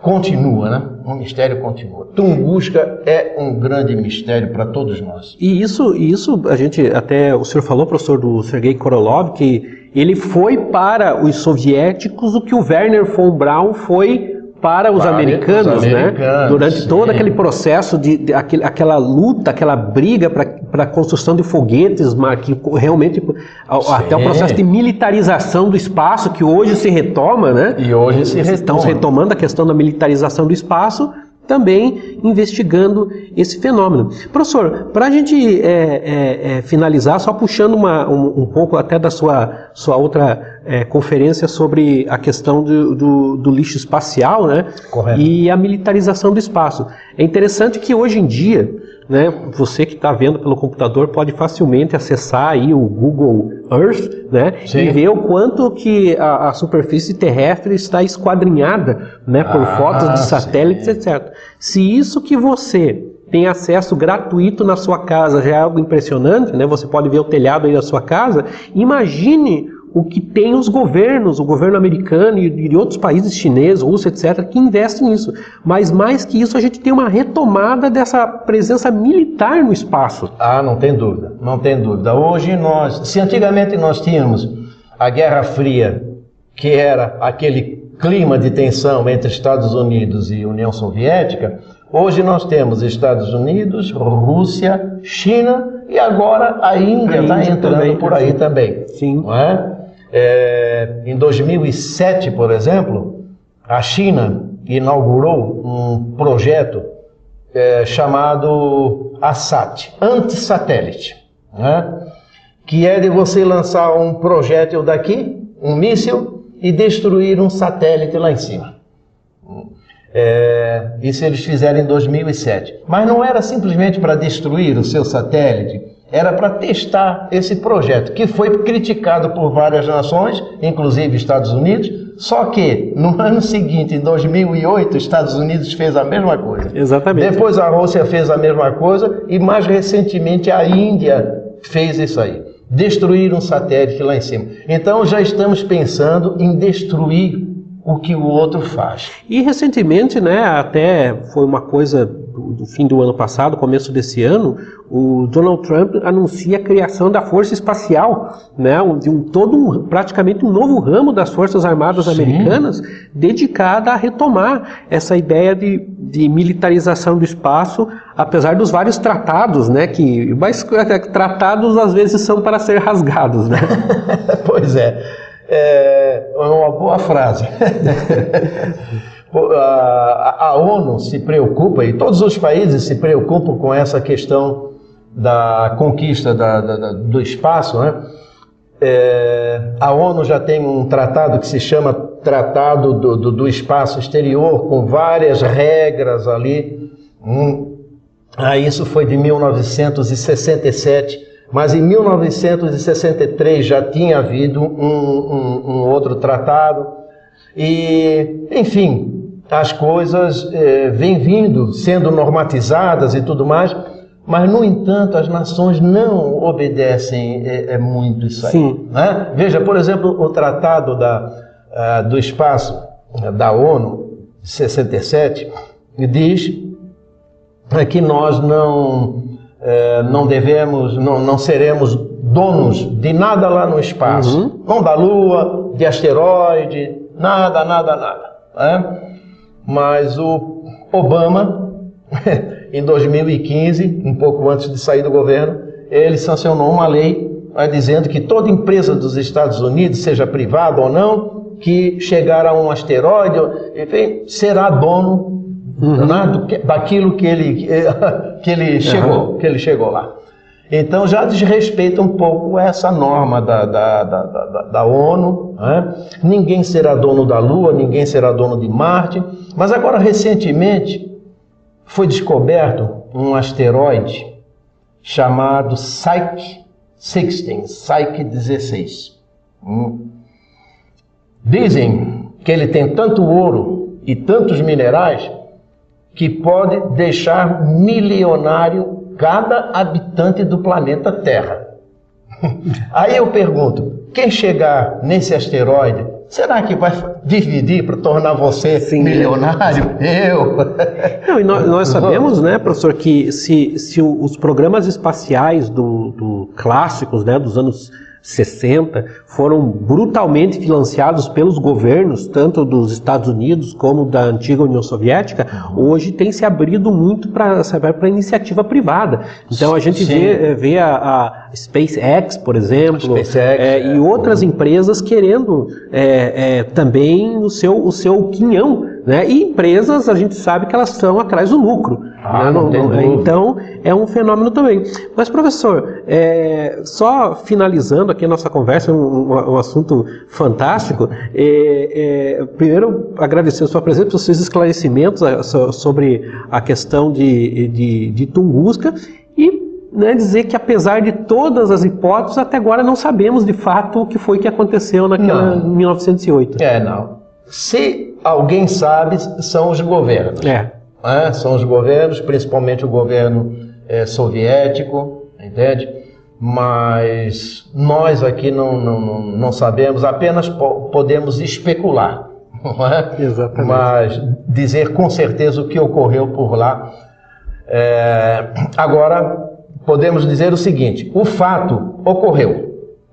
continua, 0.00 0.70
né? 0.70 0.82
O 1.04 1.14
mistério 1.14 1.60
continua. 1.60 2.06
Tunguska 2.14 3.02
é 3.04 3.34
um 3.38 3.58
grande 3.58 3.94
mistério 3.94 4.50
para 4.50 4.66
todos 4.66 5.00
nós. 5.00 5.36
E 5.38 5.60
isso, 5.60 5.94
isso 5.94 6.42
a 6.48 6.56
gente 6.56 6.86
até 6.94 7.34
o 7.34 7.44
senhor 7.44 7.62
falou, 7.62 7.86
professor 7.86 8.18
do 8.18 8.42
Sergei 8.42 8.74
Korolov, 8.74 9.32
que 9.32 9.79
ele 9.94 10.14
foi 10.14 10.56
para 10.56 11.22
os 11.22 11.36
soviéticos 11.36 12.34
o 12.34 12.40
que 12.40 12.54
o 12.54 12.60
Werner 12.60 13.04
von 13.04 13.30
Braun 13.30 13.74
foi 13.74 14.36
para 14.60 14.92
os, 14.92 14.98
para 14.98 15.10
americanos, 15.10 15.78
os 15.78 15.84
americanos, 15.84 16.18
né? 16.20 16.48
Durante 16.48 16.80
sim. 16.82 16.88
todo 16.88 17.10
aquele 17.10 17.30
processo 17.30 17.96
de, 17.96 18.18
de 18.18 18.34
aquele, 18.34 18.62
aquela 18.62 18.98
luta, 18.98 19.50
aquela 19.50 19.74
briga 19.74 20.28
para 20.28 20.82
a 20.82 20.86
construção 20.86 21.34
de 21.34 21.42
foguetes, 21.42 22.14
que 22.42 22.60
realmente 22.76 23.22
até 23.68 24.16
o 24.16 24.22
processo 24.22 24.54
de 24.54 24.62
militarização 24.62 25.70
do 25.70 25.76
espaço 25.76 26.30
que 26.30 26.44
hoje 26.44 26.76
se 26.76 26.90
retoma, 26.90 27.52
né? 27.52 27.74
E 27.78 27.94
hoje 27.94 28.26
se 28.26 28.36
retoma. 28.36 28.54
Estamos 28.54 28.84
retomando 28.84 29.32
a 29.32 29.36
questão 29.36 29.66
da 29.66 29.72
militarização 29.72 30.46
do 30.46 30.52
espaço 30.52 31.10
também 31.50 32.20
investigando 32.22 33.10
esse 33.36 33.58
fenômeno. 33.60 34.10
Professor, 34.32 34.90
para 34.92 35.06
a 35.06 35.10
gente 35.10 35.60
é, 35.60 35.66
é, 35.66 36.58
é, 36.58 36.62
finalizar, 36.62 37.18
só 37.18 37.32
puxando 37.32 37.74
uma, 37.74 38.08
um, 38.08 38.42
um, 38.42 38.46
pouco 38.46 38.76
até 38.76 39.00
da 39.00 39.10
sua, 39.10 39.70
sua 39.74 39.96
outra 39.96 40.59
é, 40.64 40.84
conferência 40.84 41.48
sobre 41.48 42.06
a 42.08 42.18
questão 42.18 42.62
do, 42.62 42.94
do, 42.94 43.36
do, 43.36 43.50
lixo 43.50 43.76
espacial 43.76 44.46
né? 44.46 44.66
Correto. 44.90 45.20
e 45.20 45.50
a 45.50 45.56
militarização 45.56 46.32
do 46.32 46.38
espaço. 46.38 46.86
É 47.16 47.22
interessante 47.22 47.78
que 47.78 47.94
hoje 47.94 48.18
em 48.18 48.26
dia 48.26 48.70
né, 49.08 49.28
você 49.56 49.84
que 49.84 49.94
está 49.94 50.12
vendo 50.12 50.38
pelo 50.38 50.54
computador 50.54 51.08
pode 51.08 51.32
facilmente 51.32 51.96
acessar 51.96 52.50
aí 52.50 52.72
o 52.72 52.78
Google 52.78 53.50
Earth 53.70 54.30
né, 54.30 54.54
e 54.72 54.90
ver 54.90 55.08
o 55.08 55.16
quanto 55.16 55.70
que 55.72 56.16
a, 56.16 56.50
a 56.50 56.52
superfície 56.52 57.14
terrestre 57.14 57.74
está 57.74 58.04
esquadrinhada 58.04 59.20
né, 59.26 59.42
por 59.42 59.62
ah, 59.62 59.76
fotos 59.76 60.10
de 60.10 60.26
satélites, 60.26 60.84
sim. 60.84 60.90
etc. 60.92 61.32
Se 61.58 61.98
isso 61.98 62.20
que 62.20 62.36
você 62.36 63.04
tem 63.30 63.46
acesso 63.46 63.96
gratuito 63.96 64.64
na 64.64 64.76
sua 64.76 65.04
casa 65.04 65.42
já 65.42 65.50
é 65.50 65.60
algo 65.60 65.78
impressionante, 65.78 66.52
né? 66.52 66.66
Você 66.66 66.86
pode 66.86 67.08
ver 67.08 67.20
o 67.20 67.24
telhado 67.24 67.66
aí 67.66 67.72
da 67.72 67.82
sua 67.82 68.02
casa. 68.02 68.44
Imagine 68.74 69.68
o 69.92 70.04
que 70.04 70.20
tem 70.20 70.54
os 70.54 70.68
governos, 70.68 71.40
o 71.40 71.44
governo 71.44 71.76
americano 71.76 72.38
e 72.38 72.68
de 72.68 72.76
outros 72.76 72.96
países 72.96 73.34
chineses, 73.34 73.82
Rússia, 73.82 74.08
etc., 74.08 74.44
que 74.48 74.58
investem 74.58 75.08
nisso. 75.08 75.32
Mas 75.64 75.90
mais 75.90 76.24
que 76.24 76.40
isso, 76.40 76.56
a 76.56 76.60
gente 76.60 76.80
tem 76.80 76.92
uma 76.92 77.08
retomada 77.08 77.90
dessa 77.90 78.26
presença 78.26 78.90
militar 78.90 79.64
no 79.64 79.72
espaço. 79.72 80.30
Ah, 80.38 80.62
não 80.62 80.76
tem 80.76 80.94
dúvida, 80.94 81.32
não 81.40 81.58
tem 81.58 81.80
dúvida. 81.80 82.14
Hoje 82.14 82.56
nós, 82.56 83.08
se 83.08 83.18
antigamente 83.18 83.76
nós 83.76 84.00
tínhamos 84.00 84.48
a 84.98 85.10
Guerra 85.10 85.42
Fria, 85.42 86.02
que 86.54 86.68
era 86.68 87.16
aquele 87.20 87.80
clima 87.98 88.38
de 88.38 88.50
tensão 88.50 89.08
entre 89.08 89.28
Estados 89.28 89.74
Unidos 89.74 90.30
e 90.30 90.46
União 90.46 90.72
Soviética, 90.72 91.58
hoje 91.92 92.22
nós 92.22 92.44
temos 92.44 92.82
Estados 92.82 93.34
Unidos, 93.34 93.90
Rússia, 93.90 94.98
China 95.02 95.82
e 95.88 95.98
agora 95.98 96.60
a 96.62 96.76
Índia 96.76 97.20
está 97.20 97.42
entrando 97.44 97.74
também, 97.74 97.96
por 97.96 98.14
aí 98.14 98.32
também. 98.32 98.86
Sim. 98.88 99.16
Não 99.16 99.34
é? 99.34 99.79
É, 100.12 101.02
em 101.06 101.16
2007, 101.16 102.30
por 102.32 102.50
exemplo, 102.50 103.24
a 103.66 103.80
China 103.80 104.50
inaugurou 104.66 105.62
um 105.64 106.12
projeto 106.16 106.82
é, 107.54 107.84
chamado 107.84 109.16
ASAT, 109.20 109.94
antissatélite, 110.00 111.16
né? 111.56 112.08
que 112.66 112.86
é 112.86 113.00
de 113.00 113.08
você 113.08 113.44
lançar 113.44 113.92
um 113.94 114.14
projétil 114.14 114.82
daqui, 114.82 115.48
um 115.60 115.74
míssil, 115.74 116.44
e 116.60 116.70
destruir 116.70 117.40
um 117.40 117.48
satélite 117.48 118.16
lá 118.18 118.30
em 118.30 118.36
cima. 118.36 118.76
É, 120.12 120.90
isso 121.00 121.24
eles 121.24 121.44
fizeram 121.44 121.80
em 121.80 121.86
2007. 121.86 122.80
Mas 122.86 123.06
não 123.06 123.24
era 123.24 123.40
simplesmente 123.40 123.98
para 123.98 124.14
destruir 124.14 124.76
o 124.76 124.84
seu 124.84 125.04
satélite, 125.04 125.89
era 126.12 126.32
para 126.32 126.50
testar 126.50 127.28
esse 127.30 127.56
projeto, 127.56 128.12
que 128.12 128.26
foi 128.26 128.62
criticado 128.62 129.30
por 129.30 129.52
várias 129.52 129.86
nações, 129.86 130.42
inclusive 130.60 131.16
Estados 131.16 131.52
Unidos, 131.52 131.90
só 132.16 132.46
que 132.46 132.92
no 132.96 133.18
ano 133.20 133.40
seguinte, 133.40 133.94
em 133.94 134.00
2008, 134.00 134.96
Estados 134.96 135.34
Unidos 135.34 135.72
fez 135.72 135.96
a 135.96 136.04
mesma 136.04 136.36
coisa. 136.36 136.70
Exatamente. 136.74 137.30
Depois 137.30 137.58
a 137.58 137.68
Rússia 137.68 138.04
fez 138.04 138.28
a 138.30 138.36
mesma 138.36 138.72
coisa 138.72 139.24
e 139.28 139.38
mais 139.38 139.66
recentemente 139.66 140.50
a 140.50 140.66
Índia 140.66 141.42
fez 141.62 141.98
isso 141.98 142.20
aí. 142.20 142.42
Destruir 142.70 143.34
um 143.34 143.40
satélite 143.40 144.02
lá 144.02 144.16
em 144.16 144.20
cima. 144.20 144.46
Então 144.68 145.04
já 145.04 145.20
estamos 145.20 145.62
pensando 145.62 146.36
em 146.38 146.56
destruir 146.56 147.49
o 147.84 147.98
que 147.98 148.14
o 148.14 148.24
outro 148.24 148.60
faz. 148.60 149.10
E 149.28 149.40
recentemente, 149.42 150.20
né, 150.20 150.44
até 150.44 151.14
foi 151.32 151.44
uma 151.44 151.62
coisa 151.62 152.04
do, 152.04 152.52
do, 152.52 152.66
fim 152.66 152.86
do 152.86 153.00
ano 153.00 153.14
passado, 153.14 153.56
começo 153.56 153.90
desse 153.90 154.22
ano, 154.22 154.58
o 154.90 155.26
Donald 155.26 155.62
Trump 155.62 155.94
anuncia 156.04 156.58
a 156.58 156.60
criação 156.60 157.10
da 157.10 157.22
Força 157.22 157.54
Espacial, 157.54 158.38
né, 158.58 158.76
de 159.00 159.08
um, 159.08 159.22
todo 159.22 159.56
um, 159.56 159.84
praticamente 159.84 160.44
um 160.44 160.50
novo 160.50 160.78
ramo 160.78 161.12
das 161.12 161.30
Forças 161.30 161.64
Armadas 161.64 162.04
Sim. 162.04 162.12
Americanas 162.12 162.82
dedicada 163.14 163.92
a 163.92 163.96
retomar 163.96 164.82
essa 164.90 165.16
ideia 165.16 165.54
de, 165.54 165.78
de 165.78 166.28
militarização 166.28 167.16
do 167.16 167.24
espaço, 167.24 167.88
apesar 168.16 168.56
dos 168.56 168.70
vários 168.70 168.98
tratados, 168.98 169.68
né, 169.68 169.86
que 169.86 170.34
mas 170.34 170.66
é, 170.72 170.98
tratados 170.98 171.78
às 171.78 171.94
vezes 171.94 172.20
são 172.20 172.42
para 172.42 172.58
ser 172.58 172.78
rasgados, 172.78 173.48
né? 173.48 173.58
pois 174.44 174.76
é 174.76 175.19
é 175.50 176.32
uma 176.36 176.70
boa 176.70 176.98
frase. 176.98 177.46
a, 180.38 180.56
ONU 180.56 180.98
se 181.00 181.18
preocupa, 181.18 181.84
e 181.84 181.92
todos 181.92 182.22
os 182.22 182.38
países 182.38 182.84
se 182.84 182.94
preocupam 182.96 183.58
com 183.58 183.74
essa 183.74 184.00
questão 184.00 184.70
da 185.12 185.74
conquista 185.76 186.32
da, 186.32 186.60
da, 186.60 186.92
do 186.92 187.20
espaço. 187.20 187.80
Né? 187.80 187.94
É, 188.80 189.74
a 189.80 189.92
ONU 189.92 190.24
já 190.24 190.40
tem 190.40 190.64
um 190.64 190.88
tratado 190.88 191.38
que 191.38 191.46
se 191.46 191.60
chama 191.60 192.08
Tratado 192.22 192.94
do, 192.94 193.16
do, 193.16 193.32
do 193.32 193.48
Espaço 193.48 193.98
Exterior, 193.98 194.68
com 194.68 194.84
várias 194.84 195.40
regras 195.40 196.28
ali. 196.28 196.92
Hum, 197.24 197.78
ah, 198.36 198.58
isso 198.58 198.84
foi 198.84 199.06
de 199.06 199.16
1967 199.16 201.29
mas 201.52 201.74
em 201.74 201.82
1963 201.82 203.66
já 203.66 203.82
tinha 203.82 204.18
havido 204.18 204.62
um, 204.62 204.66
um, 204.66 205.70
um 205.70 205.88
outro 205.88 206.16
tratado, 206.16 206.86
e, 207.56 208.46
enfim, 208.50 209.42
as 209.50 209.72
coisas 209.72 210.48
eh, 210.52 210.90
vêm 210.90 211.18
vindo, 211.18 211.72
sendo 211.72 212.10
normatizadas 212.10 213.14
e 213.14 213.22
tudo 213.22 213.44
mais, 213.44 213.74
mas, 214.24 214.48
no 214.48 214.64
entanto, 214.64 215.16
as 215.16 215.28
nações 215.28 215.80
não 215.80 216.40
obedecem 216.44 217.42
é, 217.44 217.72
é 217.72 217.78
muito 217.78 218.26
isso 218.26 218.46
aí. 218.46 218.52
Sim. 218.52 218.88
Né? 218.90 219.32
Veja, 219.34 219.60
por 219.60 219.76
exemplo, 219.76 220.08
o 220.22 220.28
Tratado 220.28 220.96
da, 220.96 221.32
uh, 222.04 222.08
do 222.08 222.16
Espaço 222.16 222.80
da 223.36 223.50
ONU, 223.50 224.28
67, 224.42 225.50
diz 226.08 226.52
que 227.88 228.00
nós 228.00 228.38
não 228.38 229.39
é, 229.62 230.02
não 230.02 230.26
devemos, 230.26 230.96
não, 230.96 231.18
não 231.18 231.36
seremos 231.36 231.94
donos 231.94 232.78
de 233.00 233.12
nada 233.12 233.48
lá 233.48 233.66
no 233.66 233.78
espaço. 233.78 234.38
Uhum. 234.38 234.64
Não 234.66 234.82
da 234.82 234.94
Lua, 234.94 235.72
de 235.76 235.84
asteroide, 235.84 236.96
nada, 237.18 237.64
nada, 237.64 237.96
nada. 237.96 238.30
Né? 238.56 239.00
Mas 239.66 240.18
o 240.18 240.64
Obama, 240.92 241.72
em 242.72 242.84
2015, 242.84 244.02
um 244.04 244.14
pouco 244.14 244.48
antes 244.48 244.70
de 244.70 244.78
sair 244.78 245.02
do 245.02 245.10
governo, 245.10 245.60
ele 245.90 246.16
sancionou 246.16 246.70
uma 246.70 246.86
lei 246.86 247.30
né, 247.54 247.68
dizendo 247.68 248.08
que 248.08 248.20
toda 248.20 248.48
empresa 248.48 248.94
dos 248.94 249.16
Estados 249.16 249.60
Unidos, 249.60 250.02
seja 250.02 250.26
privada 250.26 250.80
ou 250.80 250.88
não, 250.88 251.40
que 251.60 252.00
chegar 252.00 252.46
a 252.46 252.54
um 252.54 252.70
asteroide, 252.70 253.38
enfim, 253.76 254.22
será 254.26 254.70
dono 254.70 255.49
uhum. 255.80 256.06
né, 256.06 256.60
daquilo 256.64 257.16
que 257.16 257.26
ele, 257.26 257.68
que 258.42 258.50
ele 258.50 258.80
chegou, 258.80 259.32
uhum. 259.32 259.38
que 259.38 259.46
ele 259.46 259.58
chegou 259.58 259.90
lá. 259.90 260.14
Então 260.72 261.06
já 261.06 261.24
desrespeita 261.24 262.00
um 262.00 262.16
pouco 262.16 262.56
essa 262.56 262.92
norma 262.92 263.42
da, 263.42 263.64
da, 263.64 264.04
da, 264.04 264.22
da, 264.22 264.62
da 264.62 264.84
ONU. 264.84 265.56
Né? 265.58 265.94
Ninguém 266.22 266.62
será 266.62 266.94
dono 266.94 267.26
da 267.26 267.40
Lua, 267.40 267.72
ninguém 267.72 268.06
será 268.06 268.30
dono 268.30 268.60
de 268.60 268.68
Marte. 268.68 269.20
Mas 269.56 269.72
agora, 269.72 269.98
recentemente, 269.98 271.10
foi 271.84 272.06
descoberto 272.06 272.88
um 273.12 273.34
asteroide 273.34 274.32
chamado 275.02 275.74
Psyche 275.74 276.60
16, 277.00 277.62
Psyche 277.62 278.24
16. 278.24 279.18
Hum. 279.66 280.06
Dizem 281.42 282.28
que 282.44 282.52
ele 282.52 282.68
tem 282.68 282.94
tanto 282.94 283.24
ouro 283.24 283.98
e 284.06 284.14
tantos 284.14 284.60
minerais 284.60 285.30
que 286.14 286.28
pode 286.28 286.94
deixar 286.96 287.64
milionário 287.66 289.14
cada 289.16 289.70
habitante 289.72 290.44
do 290.44 290.58
planeta 290.58 291.12
Terra. 291.12 291.68
Aí 292.92 293.16
eu 293.16 293.28
pergunto: 293.28 294.08
quem 294.12 294.30
chegar 294.30 295.00
nesse 295.02 295.34
asteroide 295.34 296.20
Será 296.30 296.62
que 296.62 296.76
vai 296.76 296.92
dividir 297.24 297.84
para 297.84 297.96
tornar 297.96 298.34
você 298.34 298.78
Sim. 298.78 299.02
milionário? 299.02 299.96
Eu? 299.98 300.56
Não, 301.26 301.40
e 301.40 301.44
nós, 301.44 301.66
nós, 301.66 301.88
sabemos, 301.88 302.40
né, 302.40 302.56
professor, 302.56 302.94
que 302.94 303.32
se, 303.32 303.76
se 303.80 304.00
os 304.00 304.36
programas 304.36 304.86
espaciais 304.86 305.68
do, 305.68 306.12
do 306.12 306.50
clássicos, 306.54 307.24
né, 307.24 307.36
dos 307.36 307.58
anos 307.58 307.90
60 308.22 309.04
foram 309.26 309.60
brutalmente 309.62 310.58
financiados 310.58 311.28
pelos 311.28 311.58
governos, 311.58 312.26
tanto 312.26 312.64
dos 312.64 312.92
Estados 312.92 313.28
Unidos 313.28 313.72
como 313.72 314.04
da 314.04 314.24
antiga 314.24 314.62
União 314.62 314.82
Soviética, 314.82 315.46
hoje 315.74 316.12
tem 316.12 316.30
se 316.30 316.44
abrido 316.44 316.90
muito 316.90 317.28
para 317.28 317.62
a 317.62 318.08
iniciativa 318.08 318.62
privada. 318.62 319.22
Então 319.50 319.74
a 319.74 319.78
gente 319.78 320.04
vê, 320.04 320.30
eh, 320.30 320.54
vê 320.54 320.78
a, 320.78 320.96
a, 320.96 321.50
SpaceX, 321.54 322.36
por 322.36 322.56
exemplo, 322.56 323.16
SpaceX, 323.16 323.34
é, 323.36 323.94
e 323.94 323.98
outras 323.98 324.42
empresas 324.42 325.00
querendo 325.00 325.68
é, 325.90 326.58
é, 326.58 326.62
também 326.62 327.36
o 327.38 327.48
seu, 327.48 327.84
o 327.84 327.90
seu 327.90 328.28
quinhão 328.28 328.86
né? 329.10 329.28
E 329.28 329.42
empresas, 329.42 330.08
a 330.08 330.14
gente 330.14 330.36
sabe 330.36 330.66
que 330.66 330.74
elas 330.74 330.90
estão 330.90 331.18
atrás 331.18 331.50
do 331.50 331.58
lucro. 331.58 332.04
Ah, 332.22 332.44
né? 332.44 332.50
não, 332.52 332.70
não, 332.70 333.02
então, 333.14 333.56
é 333.82 333.92
um 333.92 334.06
fenômeno 334.06 334.52
também. 334.52 334.84
Mas, 335.16 335.28
professor, 335.28 336.04
é, 336.06 336.82
só 336.84 337.34
finalizando 337.34 338.12
aqui 338.12 338.24
a 338.24 338.28
nossa 338.28 338.48
conversa, 338.48 338.92
um, 338.92 339.28
um 339.28 339.56
assunto 339.56 340.06
fantástico, 340.28 341.08
é, 341.34 342.38
é, 342.38 342.44
primeiro 342.56 343.12
agradecer 343.18 343.64
a 343.64 343.66
sua 343.66 343.82
presença, 343.82 344.14
os 344.14 344.22
seus 344.22 344.38
esclarecimentos 344.38 345.20
sobre 345.72 346.30
a 346.48 346.60
questão 346.60 347.12
de, 347.12 347.66
de, 347.66 348.10
de 348.12 348.26
Tunguska 348.26 348.94
e 349.36 349.88
né, 349.92 350.14
dizer 350.14 350.44
que 350.44 350.54
apesar 350.54 351.02
de 351.02 351.10
todas 351.10 351.72
as 351.72 351.82
hipóteses, 351.84 352.38
até 352.38 352.58
agora 352.58 352.84
não 352.84 352.94
sabemos 352.94 353.44
de 353.44 353.54
fato 353.54 354.02
o 354.02 354.06
que 354.06 354.18
foi 354.18 354.38
que 354.38 354.46
aconteceu 354.46 355.08
naquela 355.08 355.56
não. 355.56 355.68
1908. 355.68 356.62
É, 356.62 356.78
não. 356.78 357.18
Se 357.46 358.09
alguém 358.24 358.66
sabe, 358.66 359.18
são 359.42 359.70
os 359.70 359.80
governos. 359.80 360.44
É. 360.44 360.72
É, 361.02 361.32
são 361.32 361.54
os 361.54 361.64
governos, 361.64 362.20
principalmente 362.20 362.84
o 362.84 362.88
governo 362.88 363.70
é, 363.88 364.04
soviético, 364.04 365.28
entende? 365.42 365.88
Mas 366.38 367.70
nós 367.74 368.22
aqui 368.22 368.50
não, 368.50 368.80
não, 368.80 369.20
não 369.20 369.52
sabemos, 369.52 370.04
apenas 370.04 370.48
po 370.48 370.88
podemos 370.90 371.40
especular. 371.40 372.28
É? 372.62 373.22
Exatamente. 373.22 373.66
Mas 373.66 374.22
dizer 374.46 374.92
com 374.92 375.08
certeza 375.08 375.62
o 375.62 375.68
que 375.68 375.80
ocorreu 375.80 376.28
por 376.28 376.54
lá. 376.54 376.92
É, 377.66 378.48
agora, 378.76 379.48
podemos 379.86 380.26
dizer 380.26 380.52
o 380.52 380.58
seguinte: 380.58 381.10
o 381.14 381.24
fato 381.24 382.00
ocorreu. 382.04 382.69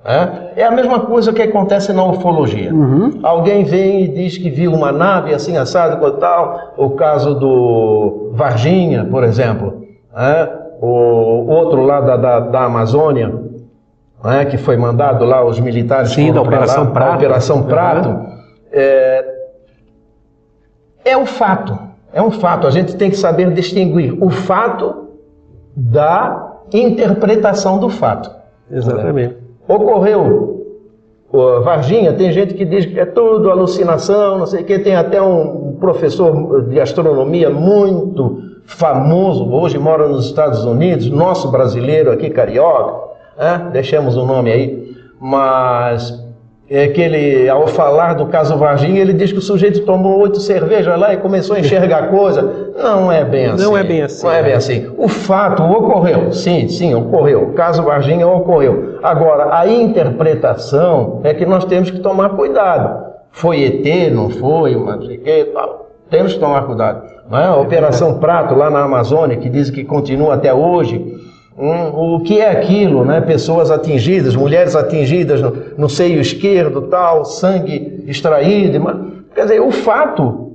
É? 0.08 0.63
a 0.63 0.72
mesma 0.72 1.02
coisa 1.02 1.34
que 1.34 1.41
acontece 1.41 1.91
na 1.91 2.06
ufologia. 2.06 2.74
Uhum. 2.74 3.20
Alguém 3.22 3.65
vem 3.65 4.06
e 4.06 4.08
diz 4.08 4.38
que 4.38 4.50
viu 4.50 4.74
uma 4.74 4.89
nave 4.89 5.34
assim 5.34 5.58
assado 5.58 5.98
com 5.98 6.10
tal, 6.12 6.74
o 6.78 6.91
caso 6.91 7.36
do 7.36 8.32
Varginha, 8.32 9.04
por 9.04 9.26
exemplo, 9.26 9.84
é? 10.15 10.50
o 10.82 11.46
outro 11.50 11.82
lá 11.82 12.00
da, 12.00 12.15
da, 12.15 12.39
da 12.39 12.63
Amazônia, 12.63 13.38
é? 14.24 14.46
que 14.46 14.58
foi 14.58 14.78
mandado 14.78 15.26
lá 15.26 15.43
os 15.43 15.60
militares 15.60 16.12
Sim, 16.12 16.32
da 16.32 16.41
Operação 16.41 16.86
lá, 16.86 16.91
Prato. 16.91 17.15
Operação 17.15 17.63
Prato. 17.63 18.08
Uhum. 18.08 18.38
É, 18.72 19.26
é 21.04 21.17
um 21.17 21.26
fato, 21.26 21.78
é 22.13 22.22
um 22.22 22.32
fato. 22.32 22.65
A 22.65 22.72
gente 22.72 22.96
tem 22.96 23.10
que 23.10 23.17
saber 23.17 23.52
distinguir 23.54 24.17
o 24.24 24.30
fato 24.30 25.10
da 25.76 26.60
interpretação 26.72 27.78
do 27.78 27.89
fato. 27.89 28.32
Exatamente. 28.72 29.46
Ocorreu 29.67 30.58
Varginha, 31.32 32.13
tem 32.13 32.32
gente 32.32 32.53
que 32.53 32.63
diz 32.63 32.86
que 32.86 32.99
é 32.99 33.06
tudo 33.06 33.51
alucinação, 33.51 34.38
não 34.38 34.45
sei 34.45 34.62
o 34.62 34.65
que, 34.65 34.80
tem 34.80 34.95
até 34.95 35.21
um 35.21 35.75
professor 35.80 36.63
de 36.69 36.80
astronomia 36.80 37.49
muito 37.49 38.41
famoso, 38.65 39.49
hoje 39.51 39.77
mora 39.77 40.08
nos 40.08 40.25
Estados 40.25 40.63
Unidos, 40.63 41.10
nosso 41.10 41.51
brasileiro 41.51 42.12
aqui, 42.12 42.30
carioca, 42.30 43.13
né? 43.38 43.69
deixamos 43.71 44.15
o 44.15 44.25
nome 44.25 44.51
aí, 44.51 44.95
mas 45.19 46.27
é 46.69 46.88
que 46.88 46.99
ele, 46.99 47.47
ao 47.47 47.65
falar 47.67 48.13
do 48.13 48.25
caso 48.25 48.58
Varginha, 48.58 48.99
ele 48.99 49.13
diz 49.13 49.32
que 49.32 49.38
o 49.38 49.41
sujeito 49.41 49.86
tomou 49.86 50.19
oito 50.19 50.39
cervejas 50.41 50.99
lá 50.99 51.13
e 51.13 51.17
começou 51.17 51.56
a 51.56 51.60
enxergar 51.60 52.10
coisa. 52.12 52.73
Não 52.77 53.10
é 53.10 53.23
bem 53.23 53.45
assim. 53.45 53.63
Não 53.63 53.77
é 53.77 53.84
bem 53.84 54.01
assim. 54.01 54.25
Não 54.25 54.34
é 54.34 54.43
bem 54.43 54.53
assim. 54.53 54.91
O 54.97 55.08
fato 55.08 55.63
ocorreu, 55.63 56.32
sim, 56.34 56.67
sim, 56.67 56.93
ocorreu. 56.93 57.43
O 57.43 57.53
caso 57.53 57.84
Varginha 57.84 58.27
ocorreu. 58.27 58.99
Agora, 59.01 59.58
a 59.58 59.67
interpretação 59.67 61.21
é 61.23 61.34
que 61.34 61.45
nós 61.45 61.63
temos 61.63 61.89
que 61.89 61.99
tomar 61.99 62.30
cuidado. 62.32 63.08
Foi 63.32 63.63
ET, 63.63 64.12
não 64.12 64.30
foi, 64.30 64.75
mas 64.75 65.06
sei 65.06 65.17
que 65.17 65.45
tal. 65.45 65.88
Temos 66.10 66.34
que 66.34 66.39
tomar 66.39 66.65
cuidado. 66.65 67.03
Não 67.30 67.38
é? 67.38 67.45
A 67.45 67.56
Operação 67.56 68.19
Prato 68.19 68.56
lá 68.56 68.69
na 68.69 68.84
Amazônia, 68.84 69.38
que 69.38 69.49
diz 69.49 69.69
que 69.69 69.84
continua 69.84 70.36
até 70.36 70.53
hoje 70.53 71.15
Hum, 71.58 72.15
o 72.15 72.20
que 72.20 72.39
é 72.39 72.52
aquilo, 72.52 73.04
né? 73.04 73.20
Pessoas 73.20 73.72
atingidas, 73.72 74.36
mulheres 74.36 74.76
atingidas 74.76 75.41
no, 75.41 75.54
no 75.76 75.89
seio 75.89 76.22
esquerdo, 76.22 76.84
tal, 76.84 77.26
sangue 77.26 78.04
extraído. 78.06 78.80
Mas, 78.80 78.98
quer 79.34 79.41
dizer, 79.43 79.62
o 79.62 79.72
fato 79.72 80.48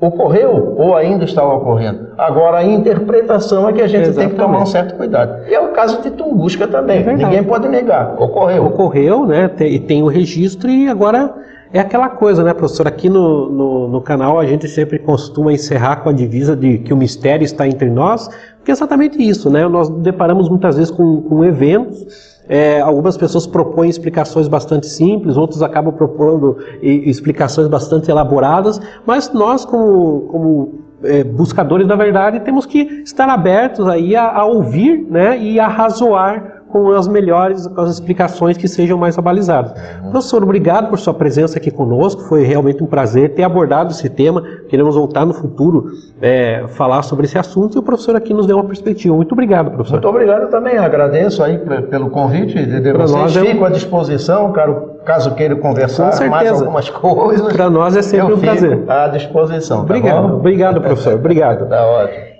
ocorreu 0.00 0.74
ou 0.76 0.96
ainda 0.96 1.24
está 1.24 1.44
ocorrendo. 1.44 2.08
Agora, 2.18 2.58
a 2.58 2.64
interpretação 2.64 3.68
é 3.68 3.72
que 3.72 3.80
a 3.80 3.86
gente 3.86 4.08
Exatamente. 4.08 4.28
tem 4.30 4.36
que 4.36 4.42
tomar 4.42 4.62
um 4.62 4.66
certo 4.66 4.96
cuidado. 4.96 5.48
E 5.48 5.54
é 5.54 5.60
o 5.60 5.68
caso 5.68 6.02
de 6.02 6.10
Tunguska 6.10 6.66
também. 6.66 7.02
É 7.02 7.12
Ninguém 7.14 7.44
pode 7.44 7.68
negar. 7.68 8.20
Ocorreu. 8.20 8.66
Ocorreu, 8.66 9.26
né? 9.26 9.48
E 9.60 9.78
tem 9.78 10.02
o 10.02 10.08
registro 10.08 10.68
e 10.68 10.88
agora 10.88 11.32
é 11.74 11.80
aquela 11.80 12.08
coisa, 12.08 12.44
né, 12.44 12.54
professor? 12.54 12.86
Aqui 12.86 13.08
no, 13.10 13.50
no, 13.50 13.88
no, 13.88 14.00
canal 14.00 14.38
a 14.38 14.46
gente 14.46 14.68
sempre 14.68 14.96
costuma 14.96 15.52
encerrar 15.52 15.96
com 15.96 16.08
a 16.08 16.12
divisa 16.12 16.54
de 16.54 16.78
que 16.78 16.94
o 16.94 16.96
mistério 16.96 17.44
está 17.44 17.66
entre 17.66 17.90
nós, 17.90 18.28
porque 18.58 18.70
é 18.70 18.74
exatamente 18.74 19.20
isso, 19.20 19.50
né? 19.50 19.66
Nós 19.66 19.88
deparamos 19.88 20.48
muitas 20.48 20.76
vezes 20.76 20.92
com, 20.92 21.22
com 21.22 21.44
eventos, 21.44 22.06
é, 22.48 22.80
algumas 22.80 23.16
pessoas 23.16 23.44
propõem 23.44 23.90
explicações 23.90 24.46
bastante 24.46 24.86
simples, 24.86 25.36
outros 25.36 25.62
acabam 25.62 25.92
propondo 25.92 26.58
explicações 26.80 27.66
bastante 27.66 28.08
elaboradas, 28.08 28.80
mas 29.04 29.32
nós, 29.32 29.64
como, 29.64 30.28
como 30.30 30.74
é, 31.02 31.24
buscadores 31.24 31.88
da 31.88 31.96
verdade, 31.96 32.38
temos 32.40 32.66
que 32.66 33.02
estar 33.04 33.28
abertos 33.28 33.88
aí 33.88 34.14
a, 34.14 34.30
a 34.30 34.44
ouvir 34.44 35.04
né, 35.10 35.36
e 35.36 35.58
a 35.58 35.66
razoar 35.66 36.62
com 36.74 36.90
as 36.90 37.06
melhores, 37.06 37.68
com 37.68 37.80
as 37.82 37.90
explicações 37.92 38.56
que 38.56 38.66
sejam 38.66 38.98
mais 38.98 39.16
abalizadas. 39.16 39.70
Uhum. 40.02 40.10
Professor, 40.10 40.42
obrigado 40.42 40.90
por 40.90 40.98
sua 40.98 41.14
presença 41.14 41.56
aqui 41.56 41.70
conosco, 41.70 42.22
foi 42.22 42.42
realmente 42.42 42.82
um 42.82 42.86
prazer 42.86 43.32
ter 43.32 43.44
abordado 43.44 43.92
esse 43.92 44.08
tema, 44.08 44.42
queremos 44.68 44.96
voltar 44.96 45.24
no 45.24 45.32
futuro 45.32 45.92
é, 46.20 46.64
falar 46.70 47.02
sobre 47.02 47.26
esse 47.26 47.38
assunto 47.38 47.76
e 47.76 47.78
o 47.78 47.82
professor 47.82 48.16
aqui 48.16 48.34
nos 48.34 48.44
deu 48.48 48.56
uma 48.56 48.64
perspectiva. 48.64 49.14
Muito 49.14 49.30
obrigado, 49.30 49.70
professor. 49.70 49.92
Muito 49.92 50.08
obrigado 50.08 50.50
também, 50.50 50.76
agradeço 50.76 51.44
aí 51.44 51.58
pelo 51.58 52.10
convite 52.10 52.66
de 52.66 52.92
vocês, 52.92 53.36
é 53.36 53.40
fico 53.52 53.64
à 53.64 53.70
disposição, 53.70 54.50
caro, 54.50 54.94
caso 55.04 55.32
queira 55.36 55.54
conversar 55.54 56.28
mais 56.28 56.50
algumas 56.50 56.90
coisas. 56.90 57.52
Para 57.52 57.70
nós 57.70 57.96
é 57.96 58.02
sempre 58.02 58.34
um 58.34 58.40
prazer. 58.40 58.82
à 58.88 59.06
disposição. 59.06 59.76
Tá 59.76 59.82
obrigado, 59.84 60.26
tá 60.26 60.34
obrigado, 60.34 60.80
professor, 60.80 61.14
obrigado. 61.14 61.68
tá 61.68 61.86
ótimo. 61.86 62.33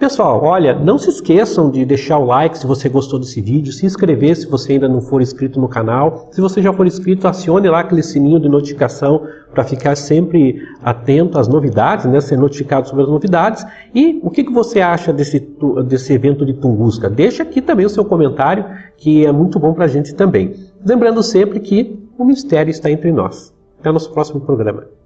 Pessoal, 0.00 0.42
olha, 0.42 0.74
não 0.74 0.96
se 0.96 1.10
esqueçam 1.10 1.70
de 1.70 1.84
deixar 1.84 2.16
o 2.16 2.24
like 2.24 2.56
se 2.56 2.66
você 2.66 2.88
gostou 2.88 3.18
desse 3.18 3.38
vídeo, 3.38 3.70
se 3.70 3.84
inscrever 3.84 4.34
se 4.34 4.46
você 4.46 4.72
ainda 4.72 4.88
não 4.88 5.02
for 5.02 5.20
inscrito 5.20 5.60
no 5.60 5.68
canal. 5.68 6.30
Se 6.32 6.40
você 6.40 6.62
já 6.62 6.72
for 6.72 6.86
inscrito, 6.86 7.28
acione 7.28 7.68
lá 7.68 7.80
aquele 7.80 8.02
sininho 8.02 8.40
de 8.40 8.48
notificação 8.48 9.26
para 9.52 9.62
ficar 9.62 9.94
sempre 9.96 10.62
atento 10.82 11.38
às 11.38 11.48
novidades, 11.48 12.06
né, 12.06 12.18
ser 12.22 12.38
notificado 12.38 12.88
sobre 12.88 13.02
as 13.02 13.10
novidades. 13.10 13.62
E 13.94 14.18
o 14.22 14.30
que, 14.30 14.42
que 14.42 14.50
você 14.50 14.80
acha 14.80 15.12
desse, 15.12 15.38
desse 15.86 16.14
evento 16.14 16.46
de 16.46 16.54
Tunguska? 16.54 17.10
Deixa 17.10 17.42
aqui 17.42 17.60
também 17.60 17.84
o 17.84 17.90
seu 17.90 18.02
comentário, 18.02 18.64
que 18.96 19.26
é 19.26 19.32
muito 19.32 19.58
bom 19.58 19.74
para 19.74 19.84
a 19.84 19.88
gente 19.88 20.14
também. 20.14 20.54
Lembrando 20.82 21.22
sempre 21.22 21.60
que 21.60 22.02
o 22.16 22.24
mistério 22.24 22.70
está 22.70 22.90
entre 22.90 23.12
nós. 23.12 23.54
Até 23.78 23.90
o 23.90 23.92
nosso 23.92 24.10
próximo 24.10 24.40
programa. 24.40 24.99